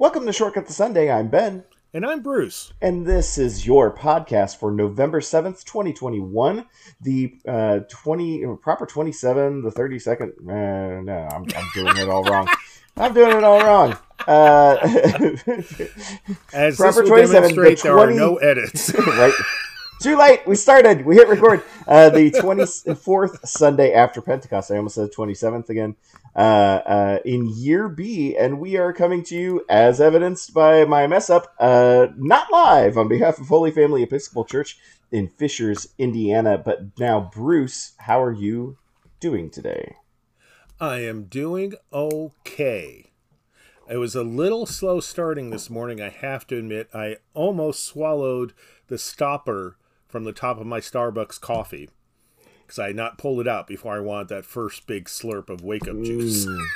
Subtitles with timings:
[0.00, 1.10] Welcome to Shortcut to Sunday.
[1.10, 1.64] I'm Ben.
[1.92, 2.72] And I'm Bruce.
[2.80, 6.64] And this is your podcast for November 7th, 2021.
[7.00, 10.38] The uh, 20, proper 27, the 32nd.
[10.38, 12.46] Uh, no, I'm, I'm doing it all wrong.
[12.96, 13.98] I'm doing it all wrong.
[14.20, 14.76] Uh,
[16.52, 18.94] As proper this will 27, demonstrate, 20, there are no edits.
[19.06, 19.34] right.
[20.00, 20.46] Too late.
[20.46, 21.04] We started.
[21.04, 21.62] We hit record.
[21.86, 24.70] Uh, the 24th Sunday after Pentecost.
[24.70, 25.96] I almost said 27th again.
[26.36, 26.38] Uh,
[26.86, 31.30] uh, in year B, and we are coming to you as evidenced by my mess
[31.30, 34.78] up, uh, not live on behalf of Holy Family Episcopal Church
[35.10, 36.56] in Fishers, Indiana.
[36.58, 38.76] But now, Bruce, how are you
[39.18, 39.96] doing today?
[40.80, 43.10] I am doing okay.
[43.90, 46.88] It was a little slow starting this morning, I have to admit.
[46.94, 48.52] I almost swallowed
[48.86, 49.77] the stopper
[50.08, 51.90] from the top of my Starbucks coffee
[52.68, 55.62] because I had not pulled it out before I wanted that first big slurp of
[55.62, 56.44] wake up juice.
[56.44, 56.66] Mm.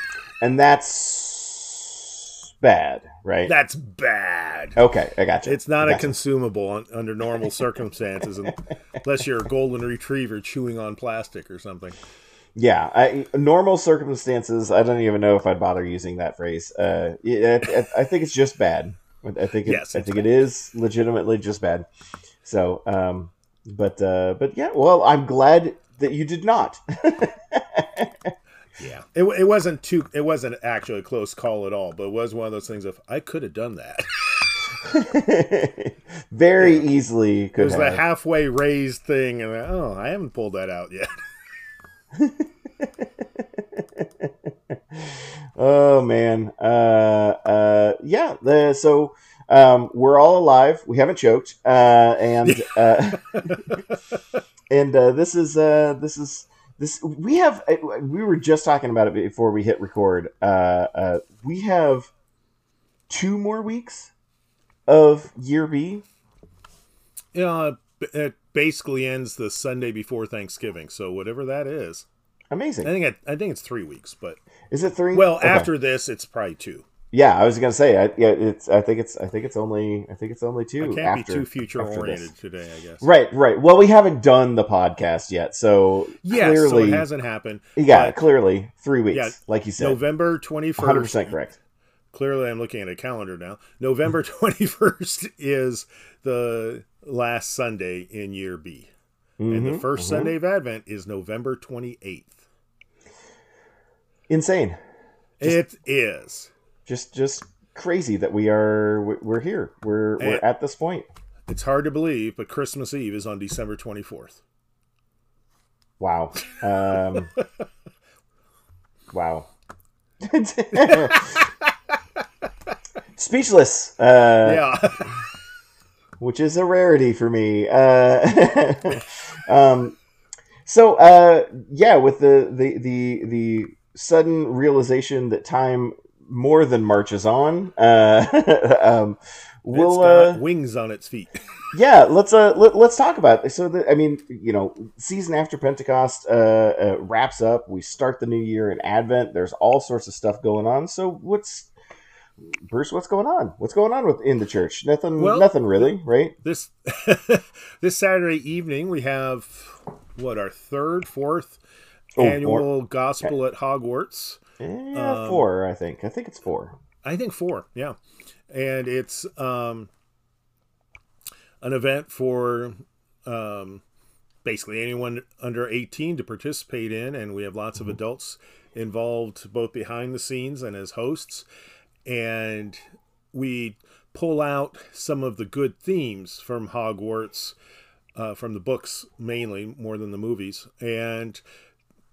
[0.40, 3.48] And that's bad, right?
[3.48, 4.72] That's bad.
[4.76, 5.52] Okay, I got you.
[5.52, 10.96] It's not a consumable un- under normal circumstances, unless you're a golden retriever chewing on
[10.96, 11.92] plastic or something.
[12.54, 14.70] Yeah, I, normal circumstances.
[14.70, 16.72] I don't even know if I'd bother using that phrase.
[16.72, 18.94] Uh, I, I think it's just bad.
[19.24, 20.26] I think it, yes, I think bad.
[20.26, 21.86] it is legitimately just bad.
[22.52, 23.30] So, um,
[23.64, 26.78] but uh, but yeah, well, I'm glad that you did not.
[28.78, 30.04] yeah, it, it wasn't too.
[30.12, 32.84] It wasn't actually a close call at all, but it was one of those things
[32.84, 34.04] of I could have done that.
[36.30, 36.90] Very yeah.
[36.90, 37.62] easily could.
[37.62, 37.92] It was have.
[37.92, 41.08] the halfway raised thing, and oh, I haven't pulled that out yet.
[45.56, 48.36] oh man, uh, uh, yeah.
[48.42, 49.14] The so
[49.52, 50.82] um, we're all alive.
[50.86, 53.10] We haven't choked, uh, and uh,
[54.70, 57.02] and uh, this is uh, this is this.
[57.02, 57.62] We have.
[58.00, 60.30] We were just talking about it before we hit record.
[60.40, 62.10] Uh, uh, we have
[63.10, 64.12] two more weeks
[64.88, 66.02] of year B.
[67.34, 70.88] Yeah, it basically ends the Sunday before Thanksgiving.
[70.88, 72.06] So whatever that is,
[72.50, 72.86] amazing.
[72.86, 74.36] I think it, I think it's three weeks, but
[74.70, 75.14] is it three?
[75.14, 75.48] Well, okay.
[75.48, 76.86] after this, it's probably two.
[77.14, 78.70] Yeah, I was gonna say, I, yeah, it's.
[78.70, 79.18] I think it's.
[79.18, 80.06] I think it's only.
[80.10, 80.84] I think it's only two.
[80.92, 82.72] I can't after, be too future oriented today.
[82.74, 83.02] I guess.
[83.02, 83.60] Right, right.
[83.60, 87.60] Well, we haven't done the podcast yet, so yeah, clearly so it hasn't happened.
[87.76, 89.90] Yeah, clearly three weeks, yeah, like you said.
[89.90, 90.86] November twenty first.
[90.86, 91.58] Hundred percent correct.
[92.12, 93.58] Clearly, I'm looking at a calendar now.
[93.78, 95.84] November twenty first is
[96.22, 98.88] the last Sunday in year B,
[99.38, 100.02] mm-hmm, and the 1st mm-hmm.
[100.02, 102.48] Sunday of Advent is November twenty eighth.
[104.30, 104.78] Insane.
[105.42, 106.51] Just, it is
[106.86, 107.44] just just
[107.74, 109.72] crazy that we are we're here.
[109.82, 111.04] We're and we're at this point.
[111.48, 114.42] It's hard to believe, but Christmas Eve is on December 24th.
[115.98, 116.32] Wow.
[116.62, 117.28] Um,
[119.12, 119.46] wow.
[123.16, 123.98] Speechless.
[123.98, 124.88] Uh, yeah.
[126.22, 127.68] which is a rarity for me.
[127.68, 129.00] Uh,
[129.48, 129.96] um,
[130.64, 135.92] so uh, yeah, with the, the the the sudden realization that time
[136.32, 137.72] more than marches on.
[137.76, 139.18] Uh, um,
[139.62, 141.28] we'll uh, wings on its feet.
[141.76, 143.50] yeah, let's uh, let, us talk about it.
[143.50, 143.68] so.
[143.68, 147.68] The, I mean, you know, season after Pentecost uh, uh, wraps up.
[147.68, 149.34] We start the new year in Advent.
[149.34, 150.88] There's all sorts of stuff going on.
[150.88, 151.70] So what's
[152.62, 153.54] Bruce, what's going on?
[153.58, 154.86] What's going on with in the church?
[154.86, 155.20] Nothing.
[155.20, 156.34] Well, nothing really, right?
[156.42, 156.70] This
[157.80, 159.44] this Saturday evening we have
[160.16, 161.58] what our third, fourth
[162.16, 162.86] oh, annual four.
[162.86, 164.38] gospel at Hogwarts.
[164.62, 165.66] Yeah, um, four.
[165.66, 166.04] I think.
[166.04, 166.78] I think it's four.
[167.04, 167.66] I think four.
[167.74, 167.94] Yeah,
[168.52, 169.88] and it's um,
[171.60, 172.74] an event for
[173.26, 173.82] um,
[174.44, 177.94] basically anyone under 18 to participate in, and we have lots of mm-hmm.
[177.94, 178.38] adults
[178.74, 181.44] involved both behind the scenes and as hosts,
[182.06, 182.78] and
[183.32, 183.76] we
[184.12, 187.54] pull out some of the good themes from Hogwarts.
[188.14, 191.40] Uh, from the books mainly more than the movies and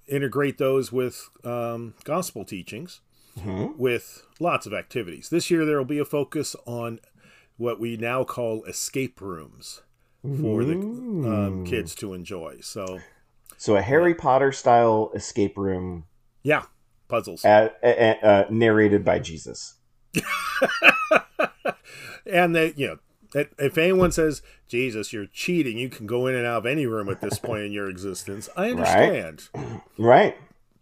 [0.09, 3.01] integrate those with um, gospel teachings
[3.37, 3.77] mm-hmm.
[3.77, 5.29] with lots of activities.
[5.29, 6.99] This year, there will be a focus on
[7.57, 9.81] what we now call escape rooms
[10.21, 12.57] for the um, kids to enjoy.
[12.61, 12.99] So,
[13.57, 16.05] so a Harry Potter style escape room.
[16.43, 16.63] Yeah,
[17.07, 17.45] puzzles.
[17.45, 19.75] Uh, uh, narrated by Jesus.
[22.25, 22.97] and they, you know,
[23.33, 27.09] if anyone says, Jesus, you're cheating, you can go in and out of any room
[27.09, 28.49] at this point in your existence.
[28.55, 29.49] I understand.
[29.53, 29.81] Right.
[29.97, 30.37] right.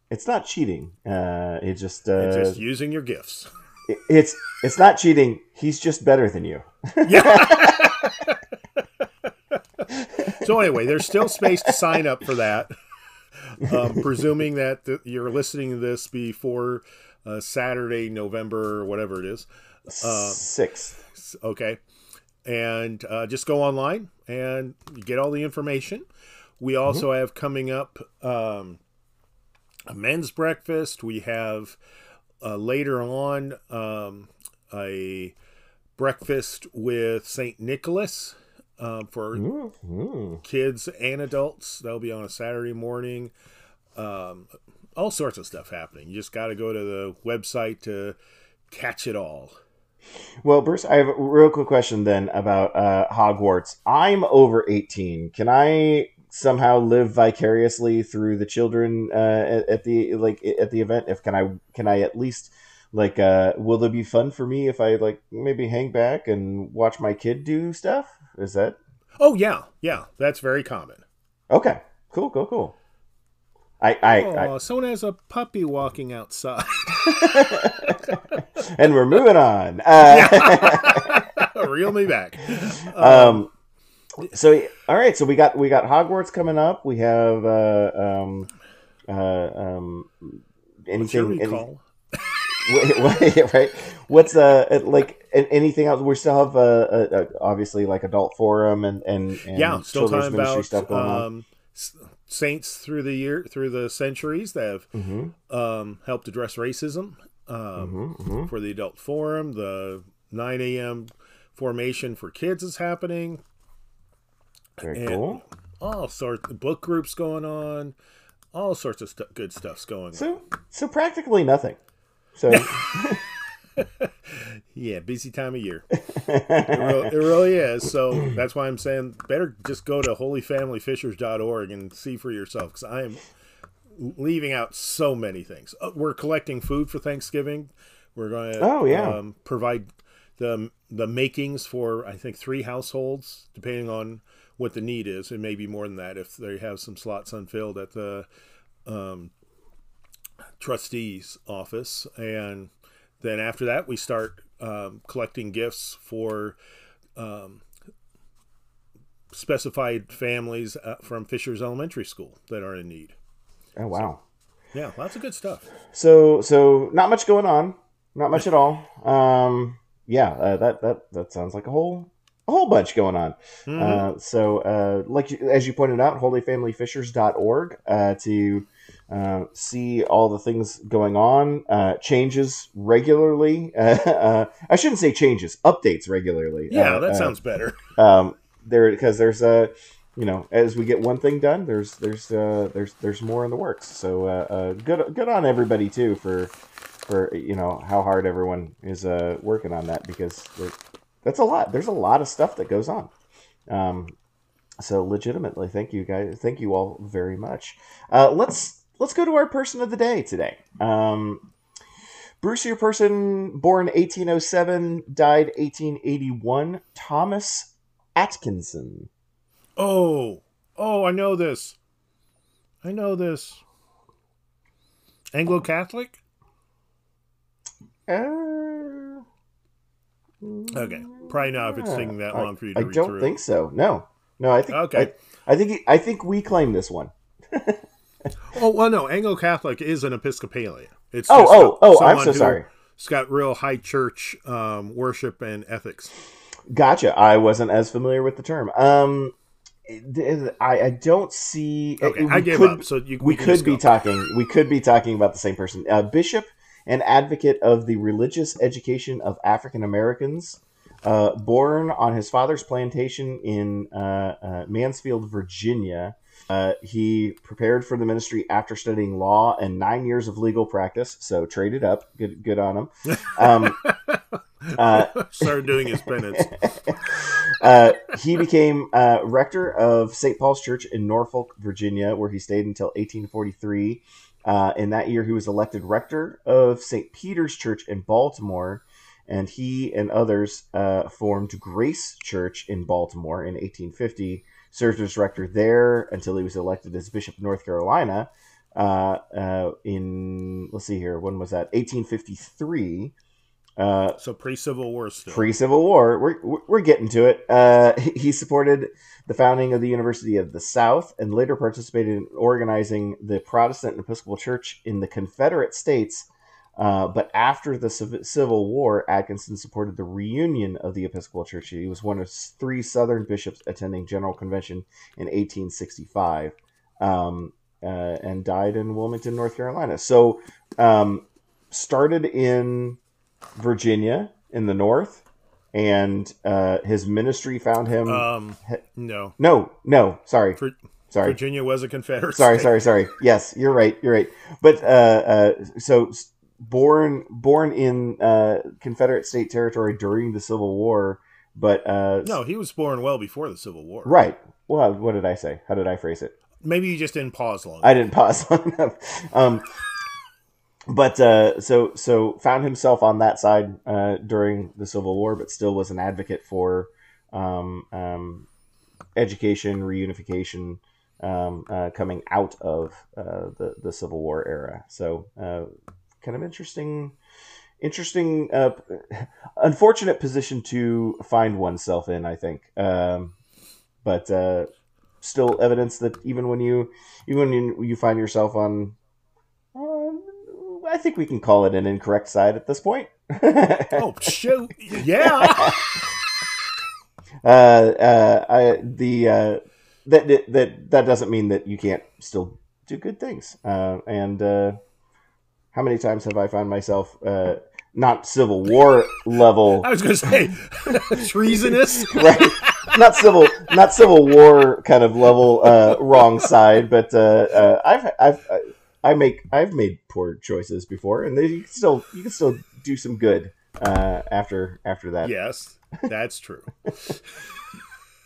[0.10, 0.94] It's not cheating.
[1.06, 3.50] Uh, it's just uh, it's just using your gifts.
[4.10, 5.42] It's it's not cheating.
[5.54, 6.64] He's just better than you.
[7.10, 7.88] yeah.
[10.46, 12.70] so anyway, there's still space to sign up for that.
[13.72, 16.84] Um, presuming that you're listening to this before
[17.26, 19.48] uh, Saturday, November, whatever it is.
[20.04, 21.36] Uh, Sixth.
[21.44, 21.80] Okay.
[22.48, 26.06] And uh, just go online and get all the information.
[26.60, 28.80] We also have coming up um,
[29.86, 31.04] a men's breakfast.
[31.04, 31.78] We have
[32.42, 34.30] uh, later on um,
[34.74, 35.36] a
[35.98, 37.60] breakfast with St.
[37.60, 38.36] Nicholas
[38.80, 40.40] um, for ooh.
[40.44, 41.80] kids and adults.
[41.80, 43.32] That'll be on a Saturday morning.
[43.96, 44.48] Um,
[44.96, 46.10] all sorts of stuff happening.
[46.10, 48.16] You just got to go to the website to
[48.72, 49.52] catch it all.
[50.44, 53.78] Well, Bruce, I have a real quick question then about uh, Hogwarts.
[53.86, 55.32] I'm over 18.
[55.32, 60.82] Can I somehow live vicariously through the children uh, at, at the like at the
[60.82, 61.06] event?
[61.08, 62.52] If can I can I at least
[62.94, 66.74] like uh, will there be fun for me if I like maybe hang back and
[66.74, 68.18] watch my kid do stuff?
[68.38, 68.78] Is that
[69.20, 71.04] Oh yeah, yeah, that's very common.
[71.50, 71.82] okay?
[72.12, 72.76] Cool, cool, cool.
[73.82, 76.64] I, I, I Oh, someone has a puppy walking outside.
[78.78, 79.82] and we're moving on.
[79.86, 81.22] Uh,
[81.68, 82.38] Reel me back.
[82.96, 83.50] um
[84.34, 84.60] so
[84.90, 88.48] all right so we got we got hogwarts coming up we have uh um
[89.08, 89.12] uh
[89.56, 90.10] um
[90.88, 91.78] anything any-
[93.04, 93.70] wait, right
[94.08, 99.04] what's uh like anything else we still have uh, uh, obviously like adult forum and
[99.04, 101.57] and, and yeah, still children's talking ministry about stuff going on um, s-
[102.26, 107.16] saints through the year, through the centuries that have mm-hmm, um, helped address racism.
[107.50, 108.46] Um, mm-hmm, mm-hmm.
[108.48, 109.54] for the adult forum.
[109.54, 111.08] The 9 a.m.
[111.54, 113.40] formation for kids is happening.
[114.82, 115.44] very and- cool
[115.80, 117.94] All sorts of book groups going on.
[118.54, 120.14] All sorts of stu- good stuff's going on.
[120.14, 121.76] so so practically nothing
[122.34, 122.52] so
[124.74, 125.84] Yeah, busy time of year.
[125.90, 127.90] It, real, it really is.
[127.90, 132.84] So that's why I'm saying better just go to holyfamilyfishers.org and see for yourself because
[132.84, 133.18] I am
[133.98, 135.74] leaving out so many things.
[135.82, 137.70] Uh, we're collecting food for Thanksgiving.
[138.16, 139.08] We're going to Oh, yeah.
[139.10, 139.88] um, provide
[140.38, 144.22] the the makings for I think three households, depending on
[144.58, 145.32] what the need is.
[145.32, 148.26] It may be more than that if they have some slots unfilled at the
[148.86, 149.32] um,
[150.60, 152.70] trustees office, and
[153.22, 156.56] then after that we start um, collecting gifts for
[157.16, 157.62] um,
[159.32, 163.14] specified families uh, from Fishers Elementary School that are in need.
[163.78, 164.20] oh wow
[164.74, 165.68] Yeah, lots of good stuff.
[165.92, 167.76] So so not much going on,
[168.16, 168.88] not much at all.
[169.04, 172.10] Um, yeah, uh, that that that sounds like a whole
[172.48, 173.36] a whole bunch going on.
[173.66, 173.82] Mhm.
[173.82, 178.68] Uh, so uh, like as you pointed out, holyfamilyfishers.org uh, to
[179.10, 181.64] uh, see all the things going on.
[181.70, 183.74] Uh, changes regularly.
[183.78, 186.70] Uh, uh, I shouldn't say changes, updates regularly.
[186.72, 187.76] yeah, Uh, that sounds better.
[187.98, 189.70] um, there because there's a
[190.18, 193.52] you know as we get one thing done there's there's uh, there's there's more in
[193.52, 198.02] the works so uh, uh, good good on everybody too for for you know how
[198.02, 200.44] hard everyone is uh, working on that because
[201.24, 203.08] that's a lot there's a lot of stuff that goes on
[203.70, 204.08] um,
[204.82, 207.78] so legitimately thank you guys thank you all very much
[208.12, 211.52] uh, let's let's go to our person of the day today um,
[212.40, 216.82] Bruce, your person born 1807, died 1881.
[216.94, 217.74] Thomas
[218.16, 219.10] Atkinson.
[219.76, 220.44] Oh,
[220.76, 221.78] oh, I know this.
[222.84, 223.56] I know this.
[225.34, 226.20] Anglo Catholic?
[228.08, 229.24] Uh,
[230.76, 233.08] Okay, probably not if it's taking that I- long for you to I read don't
[233.08, 233.20] through.
[233.22, 233.72] think so.
[233.74, 234.08] No,
[234.38, 234.52] no.
[234.52, 235.14] I think Okay.
[235.48, 237.10] I, I think I think we claim this one.
[238.60, 240.90] Oh well, no, Anglo Catholic is an Episcopalian.
[241.12, 242.04] It's Oh, just oh, oh!
[242.06, 242.66] I'm so sorry.
[242.96, 246.12] It's got real high church um, worship and ethics.
[246.74, 247.18] Gotcha.
[247.18, 248.72] I wasn't as familiar with the term.
[248.76, 249.34] Um,
[250.60, 251.98] I, I don't see.
[252.02, 252.84] Okay, we I gave could- up.
[252.84, 255.86] So you, we can could be talking we could be talking about the same person
[255.90, 256.46] uh, bishop
[256.86, 260.60] and advocate of the religious education of african americans
[261.04, 266.16] uh, born on his father's plantation in uh, uh, mansfield virginia
[266.50, 271.18] uh, he prepared for the ministry after studying law and nine years of legal practice
[271.20, 273.78] so traded up good good on him um,
[274.78, 276.40] uh, Started doing his penance.
[277.62, 280.38] uh, he became uh, rector of St.
[280.38, 284.02] Paul's Church in Norfolk, Virginia, where he stayed until 1843.
[284.46, 287.12] Uh, in that year, he was elected rector of St.
[287.12, 288.84] Peter's Church in Baltimore,
[289.28, 294.46] and he and others uh, formed Grace Church in Baltimore in 1850.
[294.78, 298.30] Served as rector there until he was elected as Bishop of North Carolina
[298.76, 301.74] uh, uh, in, let's see here, when was that?
[301.74, 303.12] 1853.
[303.76, 305.34] Uh, So pre Civil War still.
[305.34, 307.44] Pre Civil War, we're, we're getting to it.
[307.50, 308.90] Uh, he supported
[309.26, 313.96] the founding of the University of the South and later participated in organizing the Protestant
[313.96, 316.26] and Episcopal Church in the Confederate States
[316.78, 321.70] Uh, but after the Civil War, Atkinson supported the reunion of the Episcopal Church.
[321.70, 324.86] He was one of three Southern bishops attending General Convention
[325.18, 326.52] in 1865
[327.02, 329.98] um, uh, and died in Wilmington, North Carolina.
[329.98, 330.42] So,
[330.78, 331.26] um,
[331.70, 332.98] started in
[333.56, 335.24] Virginia in the North,
[335.74, 338.08] and uh, his ministry found him.
[338.10, 338.58] Um,
[338.96, 340.54] no, no, no, sorry.
[340.54, 340.78] Vir-
[341.10, 341.32] sorry.
[341.32, 342.36] Virginia was a Confederate.
[342.36, 342.64] Sorry, state.
[342.64, 343.08] sorry, sorry.
[343.22, 343.98] Yes, you're right.
[344.02, 344.30] You're right.
[344.62, 346.12] But uh, uh, so
[346.60, 351.20] born born in uh, Confederate state territory during the Civil War,
[351.56, 354.04] but uh, No, he was born well before the Civil War.
[354.06, 354.40] right.
[354.68, 355.62] Well, what did I say?
[355.68, 356.38] How did I phrase it?
[356.62, 357.80] Maybe you just didn't pause long.
[357.84, 358.96] I didn't pause long enough.
[359.34, 359.62] Um,
[360.88, 365.52] but uh, so so found himself on that side uh, during the Civil War, but
[365.52, 366.88] still was an advocate for
[367.34, 368.48] um, um,
[369.16, 370.80] education, reunification,
[371.22, 374.86] um, uh, coming out of uh, the the Civil War era.
[374.88, 375.66] So uh,
[376.28, 377.14] kind of interesting.
[377.80, 378.72] Interesting, uh,
[379.64, 382.26] unfortunate position to find oneself in.
[382.26, 383.36] I think, um,
[384.04, 384.66] but uh,
[385.22, 386.92] still evidence that even when you
[387.28, 388.96] even when you, you find yourself on
[389.76, 390.24] um,
[390.90, 393.08] I think we can call it an incorrect side at this point.
[393.44, 394.72] oh shoot!
[394.80, 395.48] Yeah.
[397.44, 399.60] uh, uh, I, the uh,
[400.08, 403.58] that that that doesn't mean that you can't still do good things.
[403.64, 404.74] Uh, and uh,
[405.78, 407.58] how many times have I found myself uh,
[407.94, 412.04] not Civil War level, I was going to say treasonous.
[412.16, 412.42] right?
[412.98, 418.10] Not civil, not Civil War kind of level, uh, wrong side, but uh, uh, I've
[418.20, 418.50] I've
[419.04, 422.58] I make I've made poor choices before, and they, you can still you can still
[422.84, 425.30] do some good uh, after after that.
[425.30, 426.64] Yes, that's true.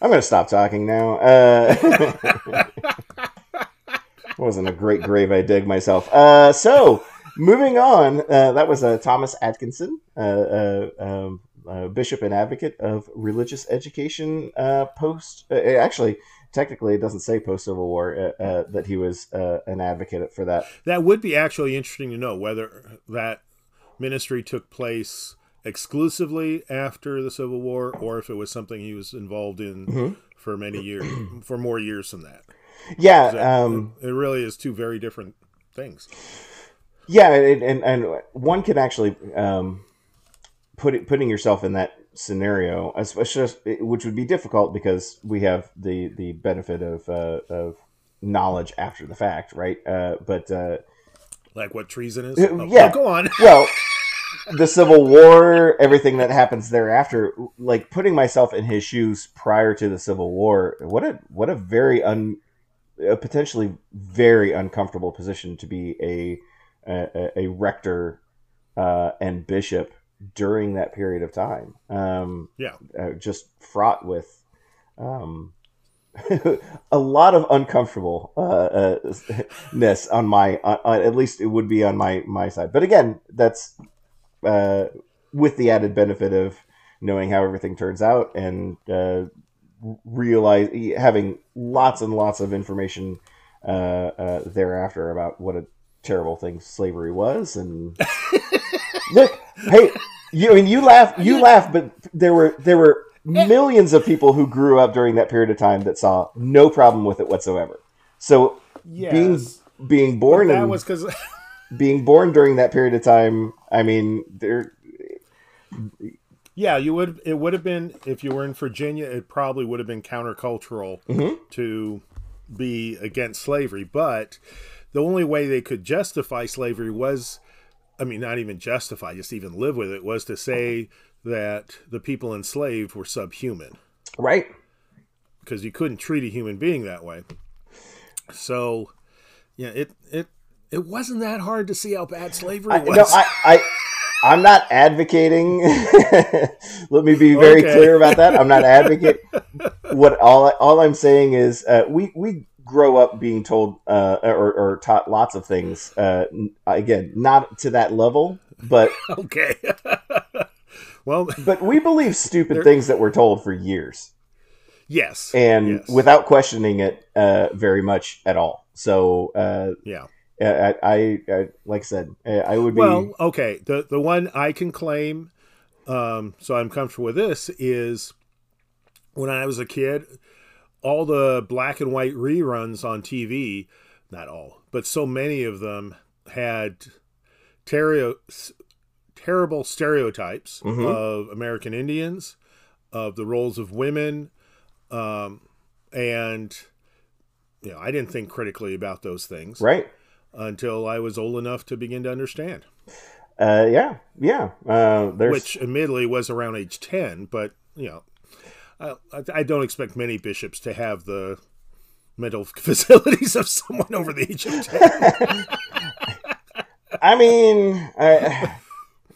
[0.02, 1.18] I'm going to stop talking now.
[1.18, 2.64] Uh,
[4.38, 6.12] wasn't a great grave I dig myself.
[6.12, 7.04] Uh, so,
[7.42, 12.80] moving on, uh, that was uh, Thomas Atkinson, uh, uh, um, uh, bishop and advocate
[12.80, 15.46] of religious education uh, post.
[15.50, 16.18] Uh, actually,
[16.54, 20.34] technically, it doesn't say post Civil War uh, uh, that he was uh, an advocate
[20.34, 20.66] for that.
[20.86, 23.42] That would be actually interesting to know whether that
[24.00, 29.14] ministry took place exclusively after the Civil War or if it was something he was
[29.14, 30.16] involved in Mhm.
[30.36, 31.06] for many years,
[31.44, 32.42] for more years than that.
[32.98, 33.28] Yeah.
[33.28, 35.36] Um, it really is two very different
[35.74, 36.08] things.
[37.08, 39.84] Yeah, and and, and one can actually um,
[40.78, 45.70] put it, putting yourself in that scenario, especially which would be difficult because we have
[45.76, 47.76] the the benefit of uh, of
[48.22, 49.86] knowledge after the fact, right?
[49.86, 50.78] Uh, but uh,
[51.56, 52.40] Like what treason is?
[52.40, 52.90] Uh, Oh, yeah.
[52.92, 53.30] oh, go on.
[53.40, 53.68] well,
[54.52, 59.90] the Civil War, everything that happens thereafter, like putting myself in his shoes prior to
[59.90, 62.38] the Civil War, what a what a very un
[63.04, 66.40] a potentially very uncomfortable position to be a
[66.88, 68.22] a, a rector
[68.78, 69.94] uh, and bishop
[70.36, 71.76] during that period of time.
[71.90, 72.76] Um, Yeah.
[73.00, 74.44] uh, just fraught with
[74.98, 75.54] um,
[76.92, 79.14] a lot of uncomfortable uh, uh,
[79.74, 82.84] ness on my uh, uh, at least it would be on my my side but
[82.84, 83.80] again that's
[84.46, 84.86] uh,
[85.34, 86.58] with the added benefit of
[87.00, 89.24] knowing how everything turns out and uh,
[90.04, 93.18] realize having lots and lots of information
[93.66, 95.66] uh, uh, thereafter about what a
[96.04, 97.98] terrible thing slavery was and
[99.14, 99.40] look
[99.70, 99.92] hey
[100.32, 104.34] you I mean you laugh you laugh but there were there were millions of people
[104.34, 107.80] who grew up during that period of time that saw no problem with it whatsoever
[108.18, 109.12] so Yes.
[109.12, 111.06] being being born that in was because
[111.78, 114.74] being born during that period of time i mean there
[116.54, 117.22] yeah, you would.
[117.26, 119.06] It would have been if you were in Virginia.
[119.06, 121.40] It probably would have been countercultural Mhm.
[121.52, 122.02] to
[122.54, 123.86] be against slavery.
[123.86, 124.38] But
[124.94, 127.40] the only way they could justify slavery was,
[128.00, 130.90] I mean, not even justify, just even live with it, was to say
[131.24, 133.78] that the people enslaved were subhuman
[134.18, 134.48] right
[135.42, 137.24] because you couldn't treat a human being that way.
[138.32, 138.92] So,
[139.58, 140.28] yeah, it it
[140.72, 142.98] it wasn't that hard to see how bad slavery I, was.
[142.98, 143.26] no, I,
[144.24, 145.60] I, I'm not advocating.
[146.90, 147.74] Let me be very Okay.
[147.74, 148.40] clear about that.
[148.40, 149.22] I'm not advocating.
[149.92, 154.18] What all I, all I'm saying is uh, we we grow up being told uh,
[154.24, 155.96] or, or taught lots of things.
[155.98, 156.26] Uh,
[156.66, 159.56] again, not to that level, but okay.
[161.06, 164.12] well, but we believe stupid things that we're told for years,
[164.88, 165.90] yes, and yes.
[165.90, 168.66] without questioning it uh, very much at all.
[168.74, 169.32] So.
[169.36, 170.08] Uh, yeah.
[170.44, 172.80] I, I, I, like I said, I would be.
[172.80, 173.60] Well, okay.
[173.64, 175.30] The the one I can claim,
[175.86, 178.12] um, so I'm comfortable with this is
[179.14, 180.08] when I was a kid,
[180.82, 183.68] all the black and white reruns on TV,
[184.10, 185.96] not all, but so many of them
[186.32, 186.86] had
[187.66, 188.16] ter-
[189.16, 190.86] terrible stereotypes Mhm.
[190.88, 192.38] of American Indians,
[192.92, 194.32] of the roles of women,
[194.90, 195.42] um,
[195.94, 196.58] and
[197.62, 199.88] you know, I didn't think critically about those things Right.
[200.34, 202.66] until I was old enough to begin to understand.
[203.38, 203.98] Uh, yeah.
[204.20, 204.52] Yeah.
[204.68, 208.04] Uh, there's Which, admittedly, was around age ten, but you know,
[208.82, 211.38] I, I- don't expect many bishops to have the
[212.18, 215.46] mental facilities of someone over the age of ten.
[217.02, 218.58] I mean, I,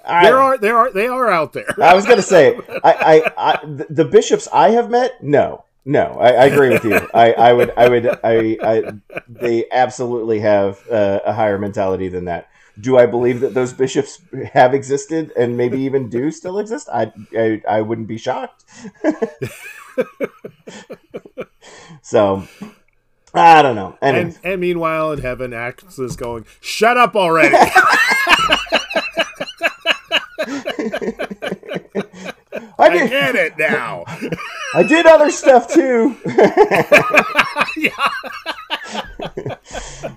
[0.05, 1.67] I, there are, there are, they are out there.
[1.81, 6.45] I was gonna say, I, I, the, bishops I have met, no, no, I, I
[6.45, 6.95] agree with you.
[7.13, 8.93] I, I would, I would, I, I
[9.27, 12.49] they absolutely have uh, a higher mentality than that.
[12.79, 14.21] Do I believe that those bishops
[14.53, 16.89] have existed and maybe even do still exist?
[16.91, 18.65] I, I, I wouldn't be shocked.
[22.01, 22.47] so,
[23.33, 23.97] I don't know.
[24.01, 27.55] And, and meanwhile, in heaven, Axe is going, "Shut up already!"
[32.77, 34.03] I I did, get it now.
[34.73, 36.15] I did other stuff too.
[37.77, 37.89] yeah.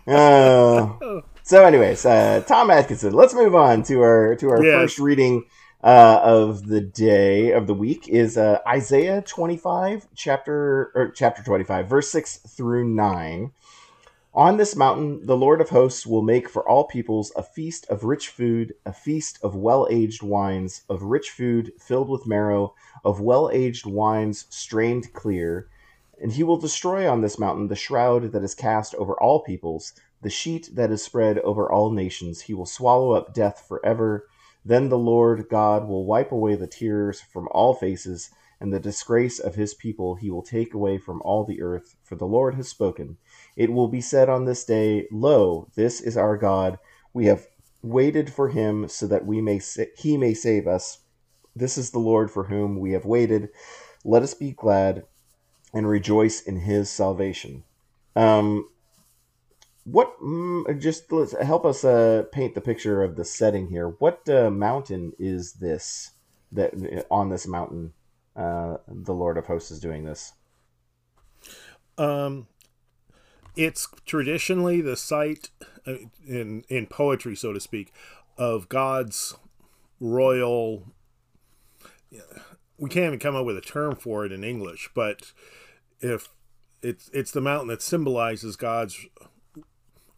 [0.06, 3.14] Uh, so, anyways, uh, Tom Atkinson.
[3.14, 4.74] Let's move on to our to our Yes.
[4.74, 5.44] first reading
[5.82, 11.42] uh, of the day of the week is uh, Isaiah twenty five, chapter or chapter
[11.42, 13.52] twenty five, verse six through nine.
[14.34, 18.04] On this mountain, the Lord of hosts will make for all peoples a feast of
[18.04, 22.74] rich food, a feast of well aged wines, of rich food filled with marrow,
[23.06, 25.70] of well aged wines strained clear.
[26.20, 29.94] And he will destroy on this mountain the shroud that is cast over all peoples,
[30.22, 32.42] the sheet that is spread over all nations.
[32.42, 34.26] He will swallow up death forever.
[34.64, 39.38] Then the Lord God will wipe away the tears from all faces, and the disgrace
[39.38, 42.68] of his people he will take away from all the earth, for the Lord has
[42.68, 43.16] spoken.
[43.56, 46.78] It will be said on this day, Lo, this is our God.
[47.14, 47.46] We have
[47.82, 50.98] waited for him so that we may sa- he may save us.
[51.54, 53.50] This is the Lord for whom we have waited.
[54.04, 55.04] Let us be glad
[55.72, 57.64] and rejoice in his salvation.
[58.16, 58.68] Um,
[59.90, 63.88] what mm, just let's help us uh, paint the picture of the setting here.
[63.88, 66.10] What uh, mountain is this
[66.52, 67.92] that on this mountain
[68.36, 70.32] uh, the Lord of Hosts is doing this?
[71.96, 72.46] Um,
[73.56, 75.50] it's traditionally the site
[75.86, 75.94] uh,
[76.26, 77.92] in in poetry, so to speak,
[78.36, 79.36] of God's
[80.00, 80.84] royal.
[82.76, 85.32] We can't even come up with a term for it in English, but
[86.00, 86.28] if
[86.82, 89.06] it's it's the mountain that symbolizes God's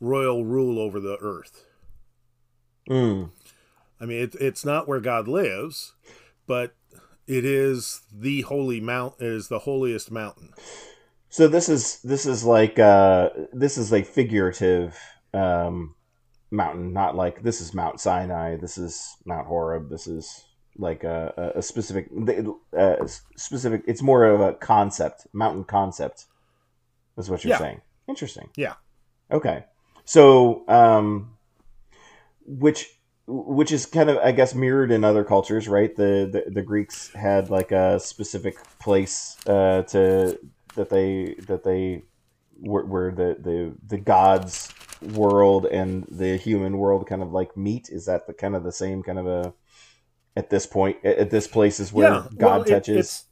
[0.00, 1.66] royal rule over the earth.
[2.88, 3.30] Mm.
[4.00, 5.94] I mean, it, it's not where God lives,
[6.46, 6.74] but
[7.26, 9.14] it is the holy mount.
[9.20, 10.52] It is the holiest mountain.
[11.28, 14.98] So this is this is like uh, this is a figurative
[15.32, 15.94] um,
[16.50, 20.44] mountain, not like this is Mount Sinai, this is Mount Horeb, this is
[20.76, 22.08] like a, a a specific
[22.76, 23.82] uh, specific.
[23.86, 26.24] It's more of a concept, mountain concept.
[27.16, 27.58] That's what you're Yeah.
[27.58, 27.80] saying.
[28.08, 28.48] Interesting.
[28.56, 28.74] Yeah.
[29.30, 29.66] Okay.
[30.04, 31.36] So, um,
[32.44, 32.86] which
[33.26, 35.94] which is kind of I guess mirrored in other cultures, right?
[35.94, 40.38] The the, the Greeks had like a specific place uh, to
[40.74, 42.02] that they that they
[42.58, 47.88] were, where the, the the gods world and the human world kind of like meet.
[47.88, 49.54] Is that the kind of the same kind of a
[50.36, 52.96] at this point at at this place is where Yeah, God well, it- touches?
[52.96, 53.24] it's-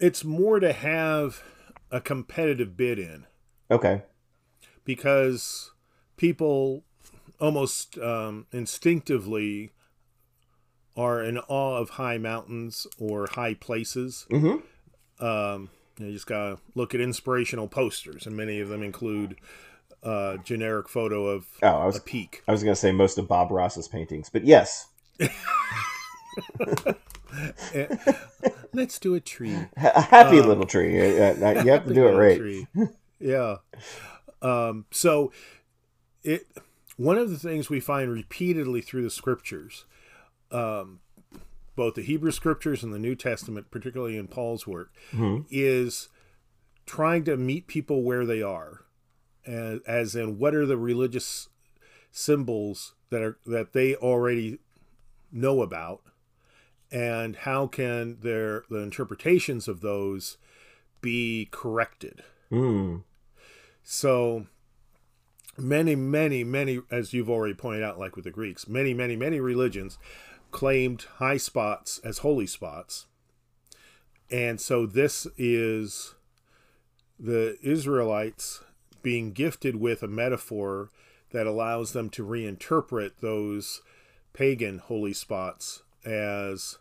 [0.00, 1.42] It's more to have
[1.90, 3.26] a competitive bid in
[3.70, 4.02] okay.
[4.84, 5.70] Because
[6.16, 6.84] people
[7.40, 9.72] almost um, instinctively
[10.96, 14.26] are in awe of high mountains or high places.
[14.30, 15.24] Mm-hmm.
[15.24, 19.36] Um, you just gotta look at inspirational posters, and many of them include
[20.02, 22.42] a generic photo of Oh, I was a peak.
[22.48, 24.88] I was to say most of Bob Ross's paintings, but yes,
[28.74, 29.56] Let's do a tree.
[29.76, 30.98] a happy Um, little tree.
[31.20, 32.38] Uh, uh, You have to do it right.
[32.38, 32.66] Tree.
[33.20, 33.56] yeah.
[34.42, 35.32] Um, so
[36.22, 36.46] it
[36.96, 39.86] one of the things we find repeatedly through the scriptures,
[40.50, 41.00] um,
[41.74, 45.46] both the Hebrew scriptures and the New Testament, particularly in Paul's work, Mhm.
[45.50, 46.08] is
[46.84, 48.84] trying to meet people where they are,
[49.46, 51.48] as, as in what are the religious
[52.10, 54.58] symbols that are that they already
[55.30, 56.02] know about,
[56.90, 60.36] and how can their the interpretations of those
[61.00, 62.22] be corrected.
[62.50, 63.04] Mm.
[63.82, 64.46] So
[65.58, 69.40] many, many, many, as you've already pointed out, like with the Greeks, many, many, many
[69.40, 69.98] religions
[70.50, 73.06] claimed high spots as holy spots.
[74.30, 76.14] And so this is
[77.18, 78.62] the Israelites
[79.02, 80.90] being gifted with a metaphor
[81.32, 83.82] that allows them to reinterpret those
[84.32, 86.78] pagan holy spots as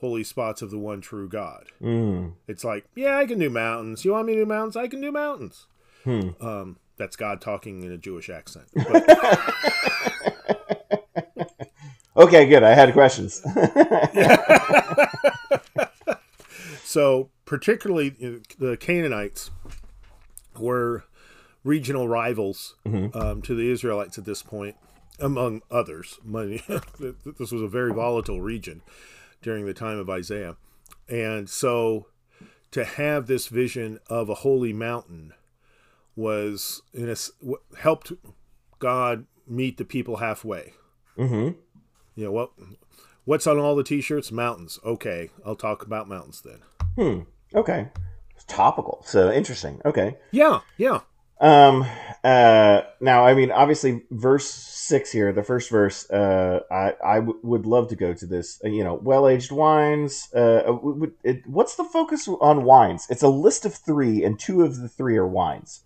[0.00, 1.66] holy spots of the one true God.
[1.82, 2.32] Mm.
[2.46, 4.04] It's like, yeah, I can do mountains.
[4.04, 4.76] You want me to do mountains?
[4.76, 5.66] I can do mountains.
[6.04, 6.30] Hmm.
[6.40, 8.66] Um, that's God talking in a Jewish accent.
[8.74, 9.04] But,
[12.16, 12.62] Okay, good.
[12.62, 13.40] I had questions.
[16.84, 18.10] so, particularly
[18.58, 19.50] the Canaanites
[20.58, 21.04] were
[21.64, 24.76] regional rivals um, to the Israelites at this point,
[25.18, 26.18] among others.
[26.24, 26.62] Money-
[26.98, 28.82] this was a very volatile region
[29.40, 30.56] during the time of Isaiah.
[31.08, 32.06] And so,
[32.72, 35.32] to have this vision of a holy mountain
[36.20, 37.16] was in a,
[37.78, 38.12] helped
[38.78, 40.74] God meet the people halfway.
[41.16, 41.50] hmm
[42.14, 42.50] You know what?
[43.24, 44.30] What's on all the T-shirts?
[44.32, 44.78] Mountains.
[44.84, 46.60] Okay, I'll talk about mountains then.
[46.96, 47.20] Hmm.
[47.58, 47.88] Okay.
[48.34, 49.02] It's topical.
[49.06, 49.80] So interesting.
[49.84, 50.16] Okay.
[50.32, 51.00] Yeah, yeah,
[51.40, 51.86] Um.
[52.24, 52.82] Uh.
[53.00, 56.08] Now, I mean, obviously, verse six here, the first verse.
[56.10, 56.60] Uh.
[56.70, 58.60] I I w- would love to go to this.
[58.64, 60.28] Uh, you know, well aged wines.
[60.34, 60.62] Uh.
[60.62, 63.06] w- w- It, what's the focus on wines?
[63.10, 65.82] It's a list of three, and two of the three are wines.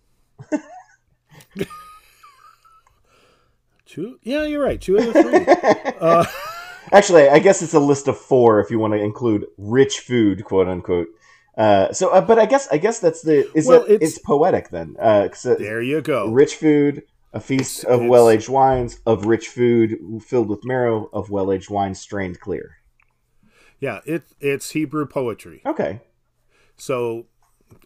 [3.85, 4.19] Two.
[4.23, 4.79] Yeah, you're right.
[4.79, 5.95] Two out of the three.
[5.99, 6.25] uh,
[6.91, 10.43] Actually, I guess it's a list of four if you want to include rich food,
[10.45, 11.07] quote unquote.
[11.57, 14.19] Uh, so, uh, but I guess I guess that's the is Well, it, it's- it's,
[14.19, 14.95] poetic then.
[14.99, 16.29] Uh, uh, there you go.
[16.29, 20.63] rich food, a feast It's- of it's- well aged wines, of rich food filled with
[20.65, 22.77] marrow, of well aged wine strained clear.
[23.79, 25.61] Yeah, it it's Hebrew poetry.
[25.65, 26.01] Okay.
[26.77, 27.25] So,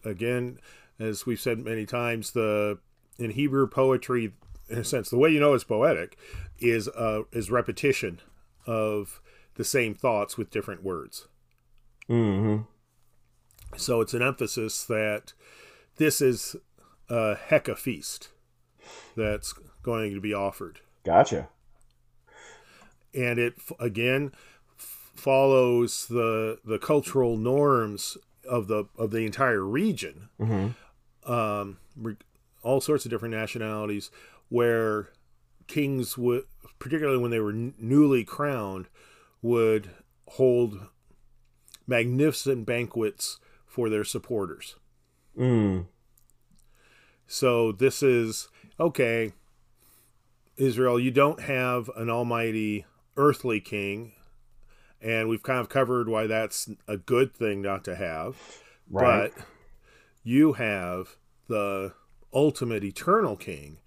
[0.04, 0.58] again,
[1.00, 2.78] as we've said many times, the
[3.18, 4.32] in Hebrew poetry,
[4.68, 6.16] in a sense, the way you know it's poetic
[6.58, 8.20] is uh, is repetition
[8.66, 9.20] of
[9.54, 11.26] the same thoughts with different words.
[12.06, 12.58] hmm
[13.76, 15.32] So it's an emphasis that
[15.96, 16.56] this is
[17.08, 18.28] a hecka feast
[19.16, 20.80] that's going to be offered.
[21.04, 21.48] Gotcha.
[23.14, 24.32] and it again
[24.78, 28.16] f- follows the the cultural norms
[28.48, 30.68] of the of the entire region hmm
[31.30, 32.16] um re-
[32.62, 34.10] all sorts of different nationalities
[34.48, 35.08] where
[35.66, 36.44] kings would
[36.78, 38.88] particularly when they were n- newly crowned
[39.42, 39.90] would
[40.28, 40.86] hold
[41.86, 44.76] magnificent banquets for their supporters
[45.38, 45.86] Mm.
[47.26, 49.32] So this is okay,
[50.56, 52.84] Israel, you don't have an almighty
[53.16, 54.12] earthly king,
[55.00, 58.36] and we've kind of covered why that's a good thing not to have.
[58.90, 59.32] Right.
[59.34, 59.44] But
[60.24, 61.16] you have
[61.50, 61.92] the
[62.32, 63.78] ultimate eternal king,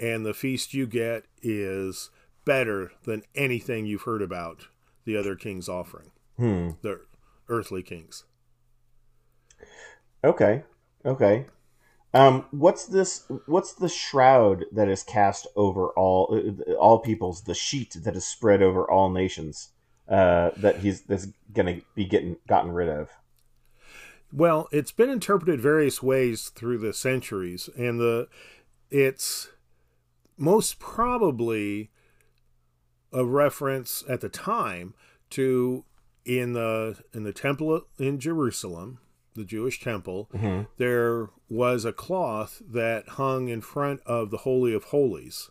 [0.00, 2.10] and the feast you get is
[2.44, 4.66] better than anything you've heard about
[5.04, 6.70] the other kings offering, Hmm.
[6.82, 7.00] the
[7.48, 8.24] earthly kings.
[10.24, 10.64] Okay.
[11.06, 11.46] Okay.
[12.12, 13.24] Um, what's this?
[13.46, 16.40] What's the shroud that is cast over all
[16.78, 17.42] all peoples?
[17.42, 19.70] The sheet that is spread over all nations.
[20.08, 23.10] Uh, that he's that's gonna be getting gotten rid of.
[24.34, 28.26] Well, it's been interpreted various ways through the centuries, and the
[28.90, 29.50] it's
[30.36, 31.90] most probably
[33.12, 34.94] a reference at the time
[35.30, 35.84] to
[36.24, 38.98] in the in the temple in Jerusalem,
[39.34, 44.74] the Jewish temple, hmm there was a cloth that hung in front of the holy
[44.74, 45.50] of holies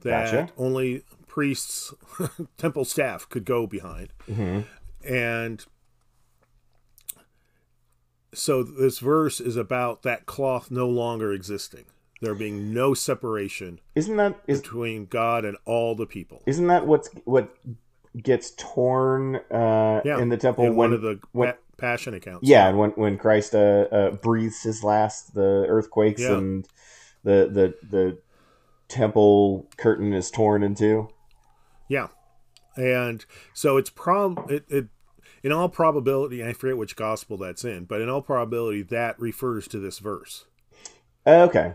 [0.00, 0.52] that Gotcha.
[0.58, 1.94] only priests,
[2.58, 4.12] temple staff could go behind.
[4.26, 4.60] Hmm
[5.04, 5.64] and
[8.34, 11.84] so this verse is about that cloth no longer existing
[12.20, 16.86] there being no separation Isn't that is between god and all the people isn't that
[16.86, 17.54] what's what
[18.22, 22.14] gets torn uh, yeah in the temple in when one of the when- pa- passion
[22.14, 26.38] accounts yeah and when when Christ uh, uh, breathes his last the earthquakes Yeah.
[26.38, 26.68] and
[27.24, 28.18] the the the
[28.88, 31.08] temple curtain is torn in two.
[31.88, 32.08] yeah
[32.76, 34.86] and so it's prob it, it
[35.42, 39.66] in all probability i forget which gospel that's in but in all probability that refers
[39.68, 40.44] to this verse
[41.26, 41.74] Okay,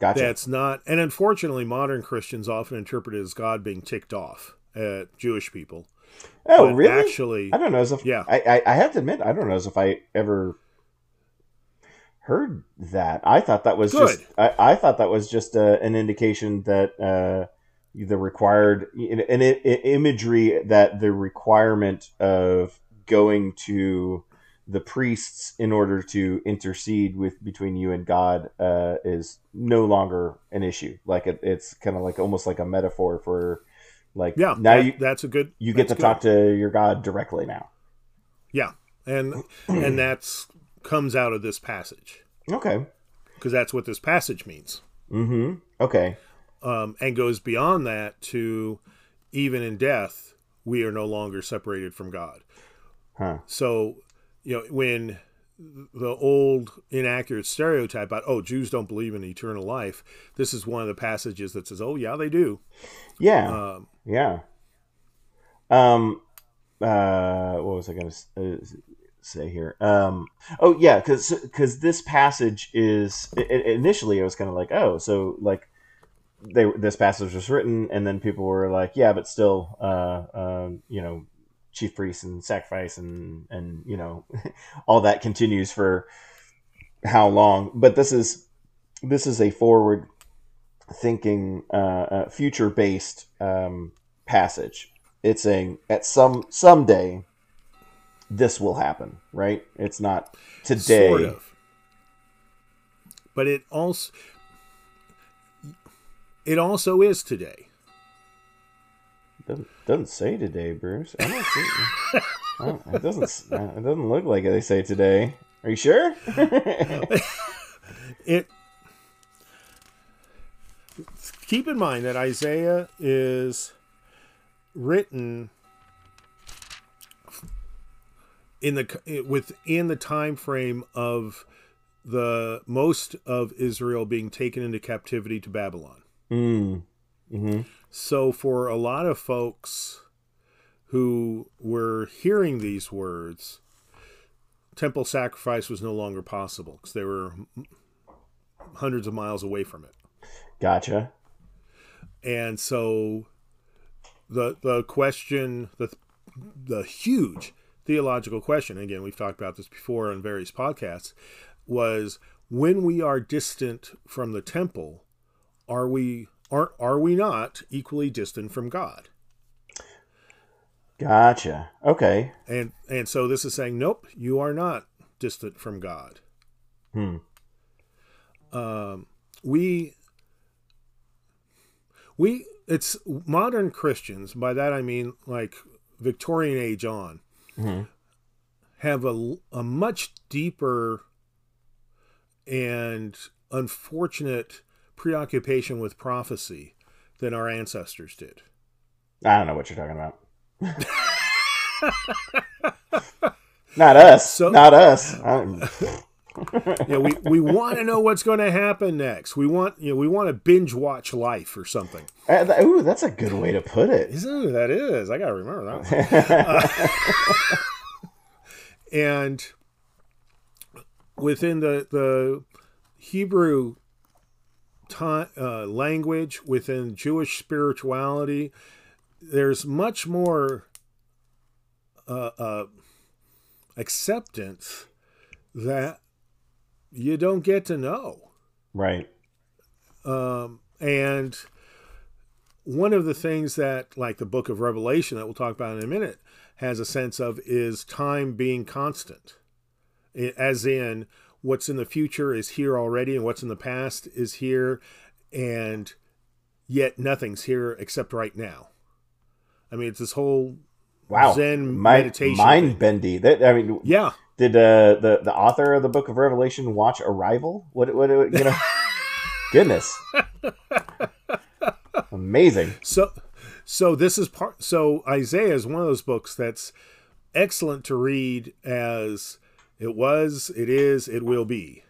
[0.00, 0.20] gotcha.
[0.20, 5.16] that's not and unfortunately modern christians often interpret it as god being ticked off at
[5.18, 5.86] jewish people
[6.46, 7.08] oh but really?
[7.08, 8.24] actually I don't know as if Yeah.
[8.26, 10.56] I, I I have to admit I don't know as if I ever
[12.20, 13.20] heard that.
[13.24, 14.18] I thought that was Good.
[14.18, 17.46] just I, I thought that was just uh, an indication that uh,
[17.94, 24.24] the required an, imagery that the requirement of going to
[24.68, 30.34] the priests in order to intercede with between you and God uh, is no longer
[30.50, 30.98] an issue.
[31.06, 33.62] Like it, it's kind of like almost like a metaphor for
[34.14, 35.52] like Yeah, now that- you that's a good.
[35.58, 37.68] you get to that's talk to your God directly now.
[38.52, 38.72] Yeah,
[39.06, 40.48] and and that's
[40.82, 42.86] comes out of this passage Okay.
[43.34, 44.82] because that's what this passage means.
[45.12, 45.54] Mm-hmm.
[45.80, 46.16] Okay.
[46.62, 48.80] um, and goes beyond that to
[49.30, 52.40] even in death we are no longer separated from God.
[53.18, 53.38] Huh.
[53.46, 53.96] So,
[54.42, 55.18] you know, when
[55.58, 60.04] the old inaccurate stereotype about oh Jews don't believe in eternal life,
[60.36, 62.60] this is one of the passages that says oh yeah they do.
[63.18, 63.48] Yeah.
[63.48, 64.40] Um, yeah.
[65.70, 66.20] Um.
[66.80, 67.54] Uh.
[67.54, 68.16] What was I going to
[68.54, 68.66] uh,
[69.22, 69.76] say here?
[69.80, 70.26] Um.
[70.60, 74.72] Oh yeah, because because this passage is i i- initially I was kind of like
[74.72, 75.68] oh so like
[76.42, 80.82] they this passage was written and then people were like yeah but still uh um
[80.88, 81.24] you know
[81.76, 84.24] chief priests and sacrifice and and you know
[84.86, 86.08] all that continues for
[87.04, 88.46] how long but this is
[89.02, 90.08] this is a forward
[90.94, 93.92] thinking uh, uh future based um
[94.24, 97.22] passage it's saying at some someday
[98.30, 100.34] this will happen right it's not
[100.64, 101.52] today Sort of.
[103.34, 104.12] But it also
[106.46, 107.65] it also is today.
[109.46, 111.14] Doesn't, doesn't say today, Bruce.
[111.20, 112.18] I don't see.
[112.60, 113.52] oh, it doesn't.
[113.52, 115.34] It doesn't look like they say today.
[115.62, 116.14] Are you sure?
[118.24, 118.48] It
[121.46, 123.72] keep in mind that Isaiah is
[124.74, 125.50] written
[128.60, 131.44] in the within the time frame of
[132.04, 136.02] the most of Israel being taken into captivity to Babylon.
[136.30, 136.82] mm.
[137.30, 137.60] hmm
[137.98, 140.02] So for a lot of folks
[140.88, 143.60] who were hearing these words,
[144.74, 147.32] temple sacrifice was no longer possible because they were
[148.74, 149.94] hundreds of miles away from it.
[150.60, 151.10] Gotcha.
[152.22, 153.28] And so
[154.28, 155.88] the the question the
[156.54, 157.54] the huge
[157.86, 161.14] theological question again we've talked about this before on various podcasts
[161.66, 162.18] was
[162.50, 165.02] when we are distant from the temple
[165.66, 169.08] are we are are we not equally distant from God?
[170.98, 171.70] Gotcha.
[171.84, 172.32] Okay.
[172.46, 174.86] And and so this is saying nope, you are not
[175.18, 176.20] distant from God.
[176.92, 177.16] Hmm.
[178.52, 179.06] um,
[179.42, 179.94] we
[182.16, 184.32] we it's modern Christians.
[184.34, 185.54] By that I mean like
[186.00, 187.20] Victorian age on
[187.58, 187.88] Mhm.
[188.78, 191.04] have a a much deeper
[192.46, 193.16] and
[193.50, 194.62] unfortunate
[194.96, 196.74] preoccupation with prophecy
[197.18, 198.42] than our ancestors did.
[199.24, 200.18] I don't know what you're talking about.
[203.76, 204.30] not us.
[204.30, 205.18] So- not us.
[205.22, 205.68] Know,
[207.00, 209.36] we, we want to know what's going to happen next.
[209.36, 212.04] We want you know we want to binge watch life or something.
[212.28, 214.10] Uh, th- ooh, that's a good way to put it.
[214.10, 214.52] Isn't it?
[214.52, 215.08] That is.
[215.08, 217.58] I got to remember that one.
[219.00, 219.46] and
[221.16, 222.44] within the the
[222.96, 223.76] Hebrew
[224.88, 228.52] ti uh, language, within Jewish spirituality,
[229.20, 230.66] there's much more
[232.08, 232.66] uh, uh,
[233.76, 234.86] acceptance
[235.54, 236.00] that
[236.92, 238.30] you don't get to know.
[238.74, 239.08] right.
[240.04, 241.36] Um, and
[242.62, 245.82] one of the things that, like the book of Revelation, that we'll talk about in
[245.82, 246.18] a minute,
[246.56, 249.34] has a sense of is time being constant.
[250.36, 251.06] As in,
[251.46, 254.80] what's in the future is here already, and what's in the past is here,
[255.32, 255.94] and
[256.66, 258.68] yet nothing's here except right now.
[259.70, 260.56] I mean, it's this whole
[261.08, 261.34] Wow.
[261.34, 263.18] Zen Mi- meditation Mind bendy.
[263.18, 264.10] That I mean, yeah.
[264.36, 267.68] did uh, the the author of the Book of Revelation watch Arrival?
[267.72, 268.56] What what you know?
[269.52, 269.96] Goodness.
[272.10, 272.74] Amazing.
[272.82, 273.12] So,
[273.64, 274.64] so this is part.
[274.64, 276.72] So Isaiah is one of those books that's
[277.34, 279.38] excellent to read as
[279.78, 281.84] it was, it is, it will be,